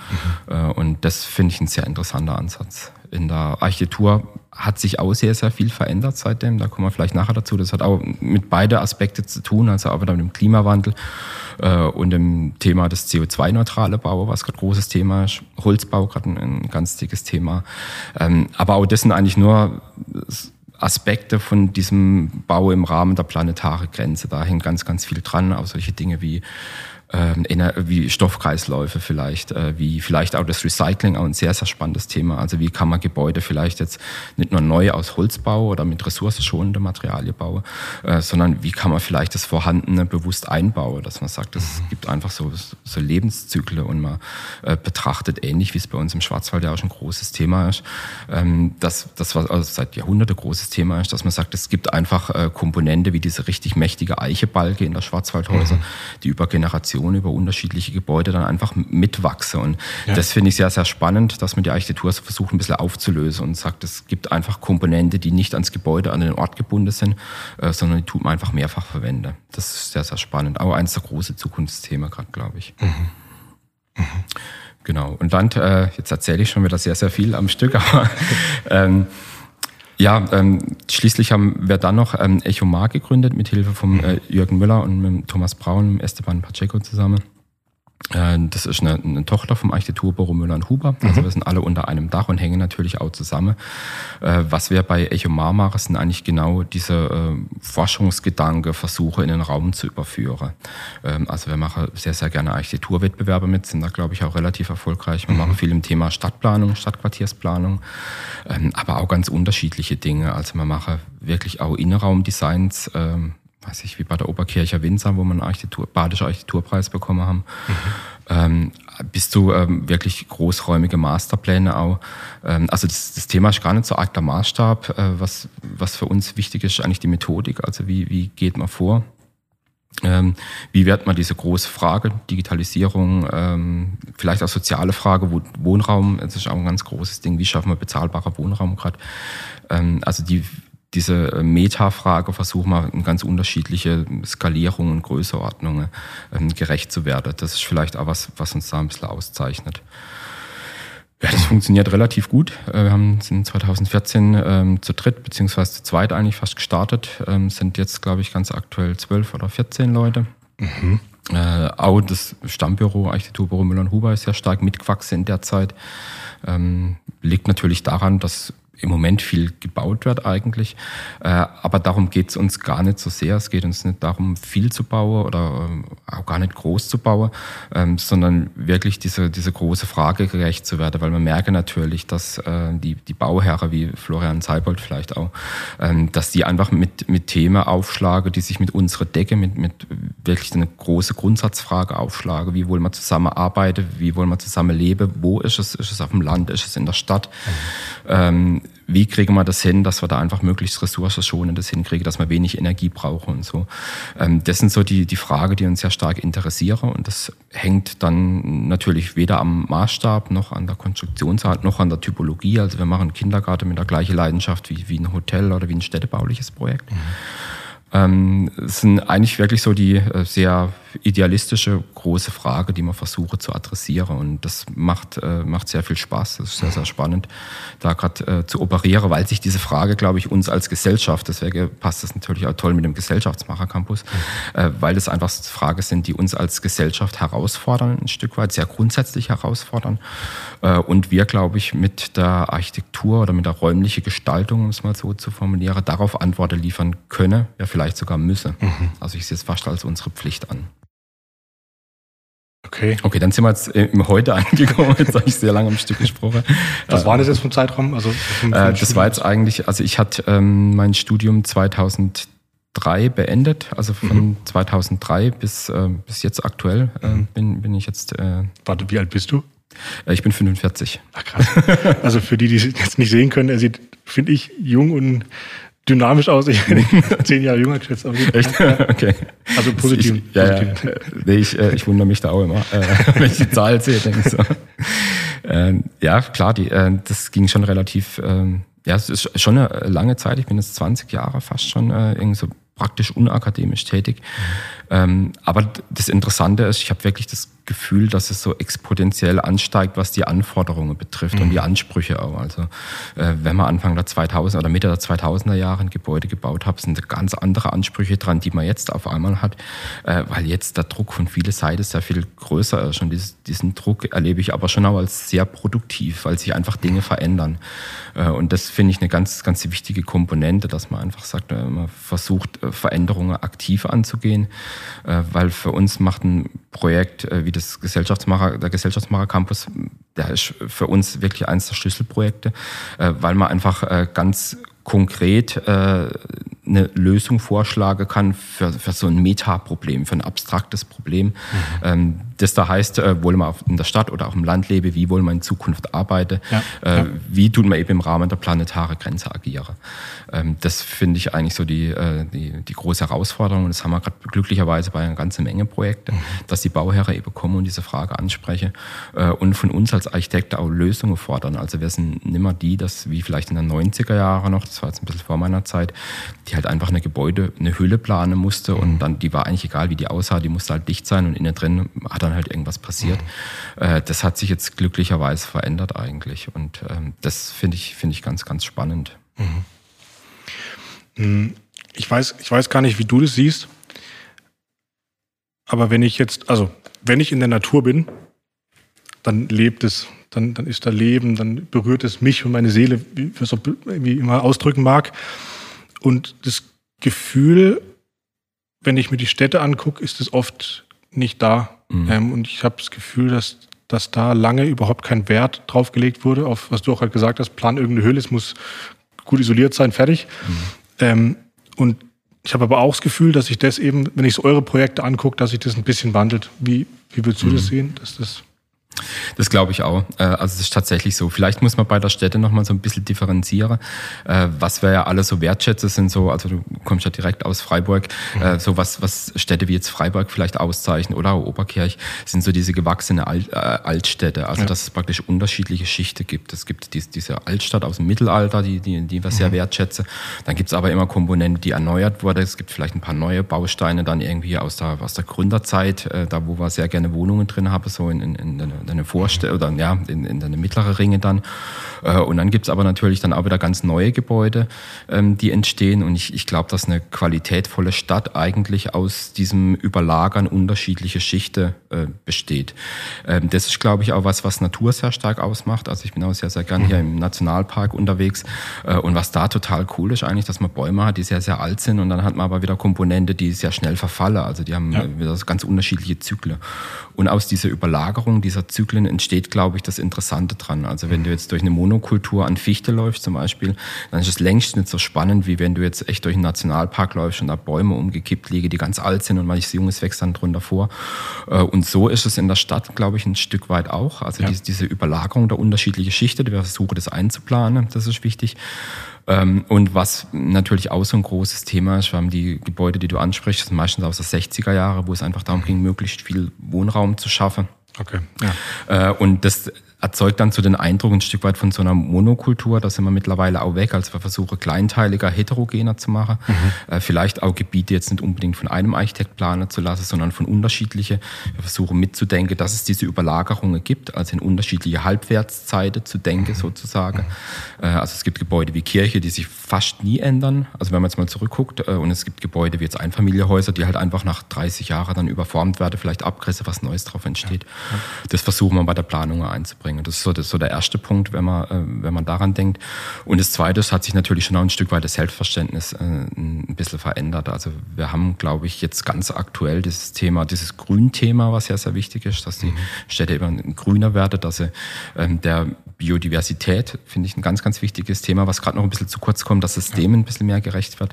[0.48, 0.52] Mhm.
[0.52, 2.92] Äh, und das finde ich ein sehr interessanter Ansatz.
[3.10, 4.28] In der Architektur
[4.59, 6.59] hat sich auch sehr, sehr viel verändert seitdem.
[6.59, 7.57] Da kommen wir vielleicht nachher dazu.
[7.57, 10.95] Das hat auch mit beide Aspekte zu tun, also auch mit dem Klimawandel
[11.61, 15.43] äh, und dem Thema des CO2-neutrale Bau, was gerade großes Thema ist.
[15.62, 17.62] Holzbau gerade ein, ein, ganz dickes Thema.
[18.19, 19.81] Ähm, aber auch das sind eigentlich nur
[20.81, 24.27] Aspekte von diesem Bau im Rahmen der planetaren Grenze.
[24.27, 25.53] Da hängt ganz, ganz viel dran.
[25.53, 26.43] Auch solche Dinge wie
[27.11, 32.38] wie Stoffkreisläufe vielleicht, äh, wie vielleicht auch das Recycling, auch ein sehr, sehr spannendes Thema.
[32.38, 33.99] Also wie kann man Gebäude vielleicht jetzt
[34.37, 37.62] nicht nur neu aus Holz bauen oder mit ressourcenschonenden Materialien bauen,
[38.03, 41.88] äh, sondern wie kann man vielleicht das Vorhandene bewusst einbauen, dass man sagt, es mhm.
[41.88, 42.53] gibt einfach so,
[42.85, 44.19] so Lebenszyklen und man
[44.62, 47.71] äh, betrachtet ähnlich, wie es bei uns im Schwarzwald ja auch schon ein großes Thema
[47.71, 47.85] ist,
[48.31, 51.93] ähm, dass das was also seit Jahrhunderten großes Thema ist, dass man sagt, es gibt
[51.93, 55.83] einfach Komponente wie diese richtig mächtige Eichebalge in der Schwarzwaldhäuser, mhm.
[56.23, 59.59] die über Generationen Informationen über unterschiedliche Gebäude dann einfach mitwachse.
[59.59, 59.76] Und
[60.07, 60.14] ja.
[60.14, 63.45] das finde ich sehr, sehr spannend, dass man die Architektur so versucht, ein bisschen aufzulösen
[63.45, 67.17] und sagt, es gibt einfach Komponente, die nicht ans Gebäude, an den Ort gebunden sind,
[67.59, 69.35] äh, sondern die tut man einfach mehrfach verwenden.
[69.52, 70.61] Das ist sehr, sehr spannend.
[70.61, 72.75] Auch eines der großen Zukunftsthemen gerade, glaube ich.
[72.81, 72.88] Mhm.
[73.97, 74.05] Mhm.
[74.85, 75.17] Genau.
[75.19, 78.11] Und dann, äh, jetzt erzähle ich schon wieder sehr, sehr viel am Stück, aber
[78.71, 79.07] ähm,
[79.99, 84.21] ja, ähm, schließlich haben wir dann noch ähm, Echo Mar gegründet mit Hilfe von äh,
[84.28, 87.21] Jürgen Müller und mit Thomas Braun Esteban Pacheco zusammen.
[88.11, 90.97] Äh, das ist eine, eine, Tochter vom Architekturbüro Müller und Huber.
[91.02, 91.25] Also mhm.
[91.25, 93.57] wir sind alle unter einem Dach und hängen natürlich auch zusammen.
[94.21, 99.28] Äh, was wir bei Echo Mar machen, sind eigentlich genau diese äh, Forschungsgedanke, Versuche in
[99.28, 100.52] den Raum zu überführen.
[101.05, 104.71] Ähm, also wir machen sehr, sehr gerne Architekturwettbewerbe mit, sind da glaube ich auch relativ
[104.71, 105.28] erfolgreich.
[105.28, 105.40] Wir mhm.
[105.40, 107.81] machen viel im Thema Stadtplanung, Stadtquartiersplanung,
[108.49, 110.35] ähm, aber auch ganz unterschiedliche Dinge.
[110.35, 115.25] Also wir machen wirklich auch Innenraumdesigns, ähm, weiß ich, wie bei der Oberkircher Winzer, wo
[115.25, 117.75] wir einen Architektur, Badischer Architekturpreis bekommen haben, mhm.
[118.29, 118.73] ähm,
[119.12, 121.99] bis zu ähm, wirklich großräumige Masterpläne auch.
[122.45, 124.99] Ähm, also das, das, Thema ist gar nicht so arg der Maßstab.
[124.99, 127.65] Äh, was, was für uns wichtig ist, eigentlich die Methodik.
[127.65, 129.05] Also wie, wie geht man vor?
[130.05, 130.35] Ähm,
[130.71, 136.47] wie wird man diese große Frage, Digitalisierung, ähm, vielleicht auch soziale Frage, Wohnraum, das ist
[136.47, 138.99] auch ein ganz großes Ding, wie schaffen wir bezahlbarer Wohnraum gerade?
[139.71, 140.45] Ähm, also die
[140.95, 145.88] diese äh, Metafrage versuchen wir in ganz unterschiedliche Skalierungen und Größeordnungen
[146.33, 147.35] ähm, gerecht zu werden.
[147.37, 149.83] Das ist vielleicht auch was, was uns da ein bisschen auszeichnet.
[151.23, 152.52] Ja, das funktioniert relativ gut.
[152.68, 157.23] Äh, wir haben sind 2014 ähm, zu dritt beziehungsweise zu zweit eigentlich fast gestartet.
[157.26, 160.26] Ähm, sind jetzt, glaube ich, ganz aktuell zwölf oder 14 Leute.
[160.59, 161.00] Mhm.
[161.30, 165.75] Äh, auch das Stammbüro, Architekturbüro Müller und Huber ist sehr stark mitgewachsen in der Zeit.
[166.47, 170.76] Ähm, liegt natürlich daran, dass im Moment viel gebaut wird eigentlich.
[171.20, 173.37] Äh, aber darum geht es uns gar nicht so sehr.
[173.37, 176.99] Es geht uns nicht darum, viel zu bauen oder ähm, auch gar nicht groß zu
[176.99, 177.30] bauen,
[177.75, 182.38] ähm, sondern wirklich diese, diese große Frage gerecht zu werden, weil man merke natürlich, dass
[182.38, 185.30] äh, die, die Bauherren wie Florian Seibold vielleicht auch,
[185.80, 189.87] ähm, dass die einfach mit, mit Themen aufschlagen, die sich mit unserer Decke, mit, mit
[190.25, 192.54] wirklich eine große Grundsatzfrage aufschlagen.
[192.54, 193.87] Wie wollen wir zusammenarbeiten?
[193.99, 195.11] Wie wollen wir zusammen leben?
[195.16, 195.75] Wo ist es?
[195.75, 196.50] Ist es auf dem Land?
[196.50, 197.28] Ist es in der Stadt?
[198.08, 202.30] Mhm wie kriegen wir das hin, dass wir da einfach möglichst ressourcenschonendes hinkriegen, dass wir
[202.30, 203.66] wenig Energie brauchen und so.
[204.18, 208.02] Ähm, das sind so die, die Fragen, die uns sehr stark interessieren und das hängt
[208.02, 212.59] dann natürlich weder am Maßstab noch an der Konstruktionsart noch an der Typologie.
[212.59, 215.83] Also wir machen Kindergarten mit der gleichen Leidenschaft wie, wie ein Hotel oder wie ein
[215.83, 216.90] städtebauliches Projekt.
[216.90, 216.97] Mhm.
[217.92, 223.38] Ähm, es sind eigentlich wirklich so die äh, sehr idealistische große Frage, die man versuche
[223.38, 224.16] zu adressieren.
[224.16, 226.38] Und das macht, äh, macht sehr viel Spaß.
[226.38, 227.28] Das ist sehr, sehr spannend,
[227.80, 231.71] da gerade äh, zu operieren, weil sich diese Frage, glaube ich, uns als Gesellschaft, deswegen
[231.78, 234.04] passt das natürlich auch toll mit dem Gesellschaftsmacher Campus,
[234.54, 234.61] mhm.
[234.61, 238.66] äh, weil das einfach Fragen sind, die uns als Gesellschaft herausfordern, ein Stück weit, sehr
[238.66, 239.99] grundsätzlich herausfordern.
[240.62, 244.83] Äh, und wir, glaube ich, mit der Architektur oder mit der räumlichen Gestaltung, um es
[244.83, 248.54] mal so zu formulieren, darauf Antworten liefern können, ja vielleicht sogar müsse.
[248.61, 248.90] Mhm.
[249.00, 250.66] Also ich sehe es fast als unsere Pflicht an.
[252.68, 252.98] Okay.
[253.02, 254.94] Okay, dann sind wir jetzt im Heute angekommen.
[254.98, 256.44] Jetzt habe ich sehr lange am Stück gesprochen.
[256.87, 257.94] Was war das jetzt vom Zeitraum?
[257.94, 263.08] Also vom, vom äh, das war jetzt eigentlich, also ich hatte ähm, mein Studium 2003
[263.08, 264.37] beendet, also von mhm.
[264.44, 267.28] 2003 bis, äh, bis jetzt aktuell äh, mhm.
[267.32, 268.18] bin, bin ich jetzt.
[268.18, 269.42] Äh, Warte, wie alt bist du?
[270.06, 271.00] Äh, ich bin 45.
[271.14, 271.46] Ach krass.
[272.02, 275.25] Also für die, die es jetzt nicht sehen können, er sieht, finde ich, jung und
[275.88, 276.49] dynamisch aus.
[276.49, 276.85] Ich bin
[277.25, 278.07] zehn Jahre jünger geschätzt.
[278.33, 278.61] Echt?
[278.88, 279.14] okay.
[279.57, 280.23] Also positiv.
[280.28, 280.85] Ich, ja, positiv.
[280.85, 280.90] Ja.
[281.25, 282.83] Nee, ich, äh, ich wundere mich da auch immer, äh,
[283.14, 283.99] wenn ich die Zahl sehe.
[283.99, 284.38] Denke ich so.
[285.45, 289.88] Ähm, ja, klar, die, äh, das ging schon relativ, ähm, ja, es ist schon eine
[289.88, 290.38] lange Zeit.
[290.38, 294.21] Ich bin jetzt 20 Jahre fast schon äh, irgendwie so praktisch unakademisch tätig.
[294.21, 294.77] Mhm.
[294.90, 299.99] Ähm, aber das Interessante ist, ich habe wirklich das Gefühl, dass es so exponentiell ansteigt,
[299.99, 301.42] was die Anforderungen betrifft mhm.
[301.42, 302.38] und die Ansprüche auch.
[302.38, 302.62] Also
[303.14, 306.80] äh, wenn man Anfang der 2000 oder Mitte der 2000er Jahre ein Gebäude gebaut hat,
[306.80, 309.59] sind ganz andere Ansprüche dran, die man jetzt auf einmal hat,
[310.04, 313.02] äh, weil jetzt der Druck von vielen Seiten sehr viel größer ist.
[313.02, 316.78] Und dieses, diesen Druck erlebe ich aber schon auch als sehr produktiv, weil sich einfach
[316.78, 317.59] Dinge verändern.
[318.14, 321.62] Äh, und das finde ich eine ganz, ganz wichtige Komponente, dass man einfach sagt, äh,
[321.62, 324.49] man versucht, äh, Veränderungen aktiv anzugehen,
[325.04, 329.66] weil für uns macht ein Projekt wie das Gesellschaftsmacher, der Gesellschaftsmacher Campus,
[330.18, 332.52] der ist für uns wirklich eines der Schlüsselprojekte,
[332.99, 336.08] äh, weil man einfach äh, ganz konkret äh,
[336.68, 341.26] eine Lösung vorschlagen kann für, für so ein Metaproblem, für ein abstraktes Problem.
[341.26, 341.32] Mhm.
[341.82, 344.94] Ähm, das da heißt, äh, wollen wir in der Stadt oder auch im Land leben,
[344.94, 347.06] wie wollen wir in Zukunft arbeiten, ja, äh, ja.
[347.28, 349.75] wie tun wir eben im Rahmen der planetaren Grenze agieren.
[350.32, 353.90] Ähm, das finde ich eigentlich so die, äh, die, die große Herausforderung und das haben
[353.90, 356.18] wir gerade glücklicherweise bei einer ganzen Menge Projekte, mhm.
[356.46, 358.72] dass die Bauherren eben kommen und diese Frage ansprechen
[359.14, 361.56] äh, und von uns als Architekten auch Lösungen fordern.
[361.56, 364.88] Also wir sind nimmer die, dass wie vielleicht in den 90er Jahren noch, das war
[364.88, 365.92] jetzt ein bisschen vor meiner Zeit,
[366.48, 368.99] die halt einfach eine Gebäude, eine Hülle planen musste und mhm.
[368.99, 371.55] dann, die war eigentlich egal, wie die aussah, die musste halt dicht sein und innen
[371.55, 373.19] drin hat dann halt irgendwas passiert.
[373.77, 373.83] Mhm.
[373.83, 378.23] Äh, das hat sich jetzt glücklicherweise verändert eigentlich und ähm, das finde ich, finde ich
[378.23, 379.17] ganz, ganz spannend.
[379.37, 379.65] Mhm.
[381.17, 381.55] mhm.
[381.95, 383.67] Ich weiß, ich weiß gar nicht, wie du das siehst,
[385.67, 386.71] aber wenn ich jetzt, also
[387.03, 388.07] wenn ich in der Natur bin,
[389.23, 393.00] dann lebt es, dann, dann ist da Leben, dann berührt es mich und meine Seele,
[393.15, 395.12] wie ich es irgendwie immer ausdrücken mag.
[396.00, 396.62] Und das
[397.00, 397.83] Gefühl,
[398.81, 401.78] wenn ich mir die Städte angucke, ist es oft nicht da.
[401.88, 402.11] Mhm.
[402.11, 406.25] Ähm, und ich habe das Gefühl, dass, dass da lange überhaupt kein Wert drauf gelegt
[406.25, 408.55] wurde, auf was du auch halt gesagt hast, plan irgendeine Höhle, es muss
[409.25, 410.26] gut isoliert sein, fertig.
[410.47, 410.57] Mhm.
[411.00, 411.37] Ähm,
[411.76, 411.97] und
[412.45, 415.05] ich habe aber auch das Gefühl, dass sich das eben, wenn ich so eure Projekte
[415.05, 416.51] angucke, dass sich das ein bisschen wandelt.
[416.61, 417.53] Wie, wie würdest du mhm.
[417.53, 417.94] das sehen?
[417.96, 418.42] Dass das
[419.37, 420.04] das glaube ich auch.
[420.18, 421.28] Äh, also es ist tatsächlich so.
[421.28, 423.78] Vielleicht muss man bei der Städte nochmal so ein bisschen differenzieren.
[424.24, 427.61] Äh, was wir ja alle so wertschätzen, sind so, also du kommst ja direkt aus
[427.61, 428.42] Freiburg, mhm.
[428.42, 432.72] Äh, so was, was Städte wie jetzt Freiburg vielleicht auszeichnen oder Oberkirch, sind so diese
[432.72, 434.48] gewachsene Altstädte.
[434.48, 434.66] Also ja.
[434.66, 436.52] dass es praktisch unterschiedliche Schichten gibt.
[436.52, 439.52] Es gibt diese Altstadt aus dem Mittelalter, die, die, die wir sehr mhm.
[439.52, 440.06] wertschätzen.
[440.44, 442.42] Dann gibt es aber immer Komponenten, die erneuert wurden.
[442.42, 446.46] Es gibt vielleicht ein paar neue Bausteine dann irgendwie aus der, aus der Gründerzeit, da
[446.46, 449.98] wo wir sehr gerne Wohnungen drin haben, so in, in, in deine Vorstelle oder ja,
[450.09, 451.42] in, in deine mittlere Ringe dann.
[452.03, 454.68] Äh, und dann gibt's aber natürlich dann auch wieder ganz neue Gebäude,
[455.09, 456.03] ähm, die entstehen.
[456.03, 462.07] Und ich, ich glaube, dass eine qualitätvolle Stadt eigentlich aus diesem Überlagern unterschiedlicher Schichten äh,
[462.24, 462.74] besteht.
[463.27, 465.88] Ähm, das ist, glaube ich, auch was, was Natur sehr stark ausmacht.
[465.88, 468.44] Also ich bin auch sehr, sehr gern hier im Nationalpark unterwegs.
[468.85, 471.61] Äh, und was da total cool ist eigentlich, dass man Bäume hat, die sehr, sehr
[471.61, 471.98] alt sind.
[471.98, 474.38] Und dann hat man aber wieder Komponente, die sehr schnell verfallen.
[474.38, 475.05] Also die haben ja.
[475.18, 476.59] wieder ganz unterschiedliche Zyklen.
[477.14, 480.85] Und aus dieser Überlagerung dieser Zyklen entsteht, glaube ich, das Interessante dran.
[480.85, 483.74] Also wenn du jetzt durch eine Monokultur an Fichte läufst zum Beispiel,
[484.11, 487.14] dann ist es längst nicht so spannend, wie wenn du jetzt echt durch einen Nationalpark
[487.14, 490.33] läufst und da Bäume umgekippt liegen, die ganz alt sind und manches Junges wächst dann
[490.33, 490.88] drunter vor.
[491.48, 494.22] Äh, und so ist es in der Stadt, glaube ich, ein Stück weit auch.
[494.22, 494.50] Also ja.
[494.50, 498.57] diese, Überlagerung der unterschiedlichen Schichten, wir versuchen das einzuplanen, das ist wichtig.
[499.26, 503.09] Ähm, und was natürlich auch so ein großes Thema ist, wir haben die Gebäude, die
[503.09, 506.50] du ansprichst, sind meistens aus den 60er Jahre, wo es einfach darum ging, möglichst viel
[506.59, 507.68] Wohnraum zu schaffen.
[507.98, 508.20] Okay.
[508.88, 509.11] Ja.
[509.11, 512.80] Äh, und das erzeugt dann so den Eindruck ein Stück weit von so einer Monokultur,
[512.80, 516.38] da sind wir mittlerweile auch weg, als wir versuchen, kleinteiliger, heterogener zu machen.
[516.46, 516.94] Mhm.
[516.94, 520.46] Äh, vielleicht auch Gebiete jetzt nicht unbedingt von einem Architekt planen zu lassen, sondern von
[520.46, 521.18] unterschiedlichen.
[521.52, 526.56] Wir versuchen mitzudenken, dass es diese Überlagerungen gibt, also in unterschiedliche Halbwertszeiten zu denken mhm.
[526.56, 527.24] sozusagen.
[527.78, 527.84] Mhm.
[527.84, 530.68] Äh, also es gibt Gebäude wie Kirche, die sich fast nie ändern.
[530.78, 533.84] Also wenn man jetzt mal zurückguckt, äh, und es gibt Gebäude wie jetzt Einfamilienhäuser, die
[533.84, 537.64] halt einfach nach 30 Jahren dann überformt werden, vielleicht Abgrisse, was Neues drauf entsteht.
[537.64, 537.96] Ja.
[537.96, 538.00] Ja.
[538.28, 540.05] Das versuchen wir bei der Planung einzubringen bringen.
[540.05, 542.55] Das ist so, das ist so der erste Punkt, wenn man, äh, wenn man daran
[542.55, 542.79] denkt.
[543.24, 546.05] Und das zweite ist, hat sich natürlich schon auch ein Stück weit das Selbstverständnis äh,
[546.05, 547.48] ein bisschen verändert.
[547.48, 551.94] Also wir haben, glaube ich, jetzt ganz aktuell dieses Thema, dieses Grünthema, was sehr, sehr
[551.94, 552.77] wichtig ist, dass die mhm.
[553.09, 554.70] Städte immer grüner werden, dass sie
[555.16, 555.66] ähm, der
[555.98, 559.44] Biodiversität, finde ich ein ganz, ganz wichtiges Thema, was gerade noch ein bisschen zu kurz
[559.44, 561.12] kommt, dass es dem ein bisschen mehr gerecht wird,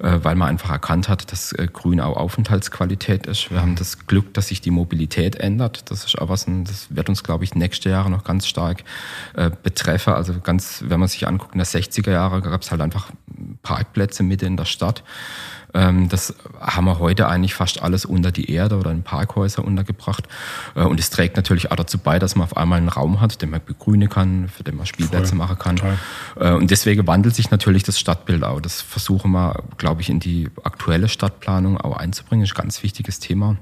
[0.00, 3.52] äh, weil man einfach erkannt hat, dass äh, Grün auch Aufenthaltsqualität ist.
[3.52, 5.92] Wir haben das Glück, dass sich die Mobilität ändert.
[5.92, 8.82] Das ist auch was, das wird uns, glaube ich, nächste Jahre noch ganz stark
[9.34, 10.14] äh, betreffen.
[10.14, 13.12] Also ganz, wenn man sich anguckt, in der 60er Jahre gab es halt einfach
[13.62, 15.04] Parkplätze mitten in der Stadt.
[15.76, 20.26] Ähm, das haben wir heute eigentlich fast alles unter die Erde oder in Parkhäuser untergebracht.
[20.74, 23.42] Äh, und es trägt natürlich auch dazu bei, dass man auf einmal einen Raum hat,
[23.42, 25.38] den man begrünen kann, für den man Spielplätze Voll.
[25.38, 25.76] machen kann.
[25.76, 25.98] Total.
[26.36, 28.60] Äh, und deswegen wandelt sich natürlich das Stadtbild auch.
[28.60, 32.42] Das versuchen wir, glaube ich, in die aktuelle Stadtplanung auch einzubringen.
[32.42, 33.56] Das ist ein ganz wichtiges Thema.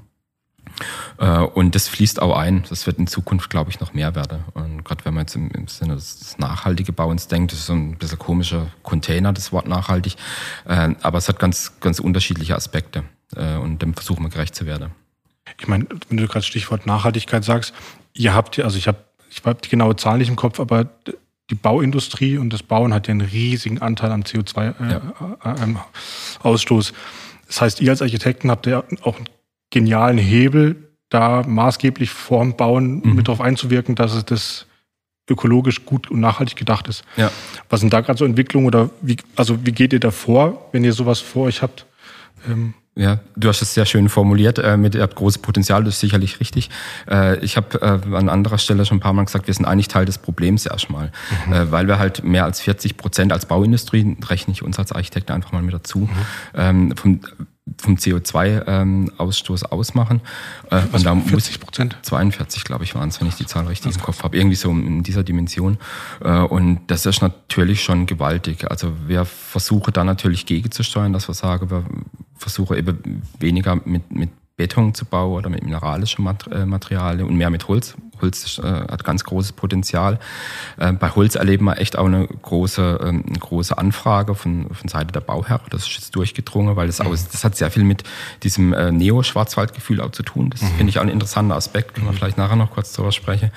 [1.18, 2.64] Äh, und das fließt auch ein.
[2.68, 4.44] Das wird in Zukunft, glaube ich, noch mehr werden.
[4.54, 7.74] Und gerade wenn man jetzt im, im Sinne des nachhaltigen Bauens denkt, das ist so
[7.74, 10.16] ein bisschen komischer Container, das Wort nachhaltig.
[10.66, 13.04] Äh, aber es hat ganz, ganz unterschiedliche Aspekte.
[13.36, 14.90] Äh, und dem versuchen wir gerecht zu werden.
[15.60, 17.74] Ich meine, wenn du gerade Stichwort Nachhaltigkeit sagst,
[18.14, 18.98] ihr habt ja, also ich habe
[19.30, 20.88] ich hab die genaue Zahl nicht im Kopf, aber
[21.50, 26.92] die Bauindustrie und das Bauen hat ja einen riesigen Anteil am CO2-Ausstoß.
[26.92, 26.98] Ja.
[27.46, 29.28] Das heißt, ihr als Architekten habt ja auch einen
[29.74, 30.76] genialen Hebel,
[31.10, 33.16] da maßgeblich vorm Bauen mhm.
[33.16, 34.66] mit darauf einzuwirken, dass es das
[35.28, 37.02] ökologisch gut und nachhaltig gedacht ist.
[37.16, 37.30] Ja.
[37.68, 40.84] Was sind da gerade so Entwicklungen oder wie, also wie geht ihr da vor, wenn
[40.84, 41.86] ihr sowas vor euch habt?
[42.48, 44.60] Ähm ja, du hast es sehr schön formuliert.
[44.60, 46.70] Äh, mit, ihr habt großes Potenzial, das ist sicherlich richtig.
[47.10, 49.88] Äh, ich habe äh, an anderer Stelle schon ein paar Mal gesagt, wir sind eigentlich
[49.88, 51.10] Teil des Problems erstmal,
[51.46, 51.52] mhm.
[51.52, 55.32] äh, weil wir halt mehr als 40 Prozent als Bauindustrie, rechne ich uns als Architekt
[55.32, 56.10] einfach mal mit dazu, mhm.
[56.54, 57.20] ähm, vom,
[57.80, 60.20] vom CO2-Ausstoß ähm, ausmachen.
[60.70, 61.96] Äh, Was, und da 40 Prozent?
[62.02, 64.36] 42, glaube ich, waren es, wenn ich die Zahl richtig im Kopf habe.
[64.36, 65.78] Irgendwie so in dieser Dimension.
[66.20, 68.70] Äh, und das ist natürlich schon gewaltig.
[68.70, 71.84] Also wir versuchen da natürlich gegenzusteuern, dass wir sagen, wir
[72.36, 77.50] versuchen eben weniger mit, mit Beton zu bauen oder mit mineralischen äh, Materialien und mehr
[77.50, 77.96] mit Holz.
[78.24, 80.18] Holz äh, hat ganz großes Potenzial.
[80.78, 84.88] Äh, bei Holz erleben wir echt auch eine große, äh, eine große Anfrage von, von
[84.88, 85.66] Seite der Bauherren.
[85.70, 87.08] Das ist jetzt durchgedrungen, weil das, mhm.
[87.08, 88.02] aus, das hat sehr viel mit
[88.42, 90.50] diesem äh, Neo-Schwarzwaldgefühl auch zu tun.
[90.50, 90.68] Das mhm.
[90.76, 92.16] finde ich auch ein interessanter Aspekt, können wir mhm.
[92.16, 93.50] vielleicht nachher noch kurz darüber sprechen.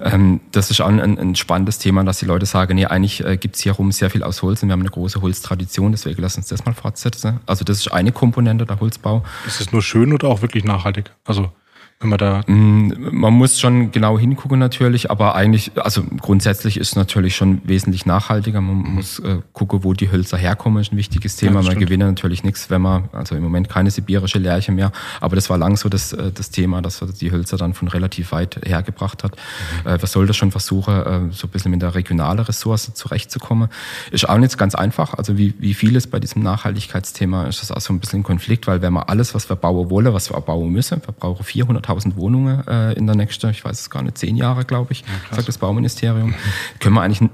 [0.00, 3.36] Ähm, das ist auch ein, ein, spannendes Thema, dass die Leute sagen, nee, eigentlich äh,
[3.36, 6.22] gibt es hier rum sehr viel aus Holz und wir haben eine große Holztradition, deswegen
[6.22, 7.40] lass uns das mal fortsetzen.
[7.46, 9.24] Also das ist eine Komponente der Holzbau.
[9.46, 11.10] Ist es nur schön oder auch wirklich nachhaltig?
[11.24, 11.52] Also
[12.00, 12.42] wenn man da.
[12.46, 17.60] Mm, man muss schon genau hingucken natürlich, aber eigentlich, also grundsätzlich ist es natürlich schon
[17.64, 18.60] wesentlich nachhaltiger.
[18.60, 18.94] Man mhm.
[18.94, 21.60] muss äh, gucken, wo die Hölzer herkommen, ist ein wichtiges Thema.
[21.60, 25.34] Ja, man gewinnt natürlich nichts, wenn man, also im Moment keine sibirische Lerche mehr, aber
[25.34, 28.30] das war lang so das, äh, das Thema, dass man die Hölzer dann von relativ
[28.30, 29.32] weit hergebracht hat.
[29.32, 29.90] Mhm.
[29.90, 33.70] Äh, man sollte schon versuchen, äh, so ein bisschen mit der regionalen Ressource zurechtzukommen.
[34.12, 35.14] Ist auch nicht ganz einfach.
[35.14, 38.68] Also wie, wie vieles bei diesem Nachhaltigkeitsthema ist das auch so ein bisschen ein Konflikt,
[38.68, 41.87] weil wenn man alles, was wir bauen wollen, was wir bauen müssen, wir brauchen 400
[41.88, 45.00] 100.000 Wohnungen äh, in der nächsten, ich weiß es gar nicht, zehn Jahre, glaube ich,
[45.00, 46.34] ja, sagt das Bauministerium.
[46.80, 47.28] Können wir eigentlich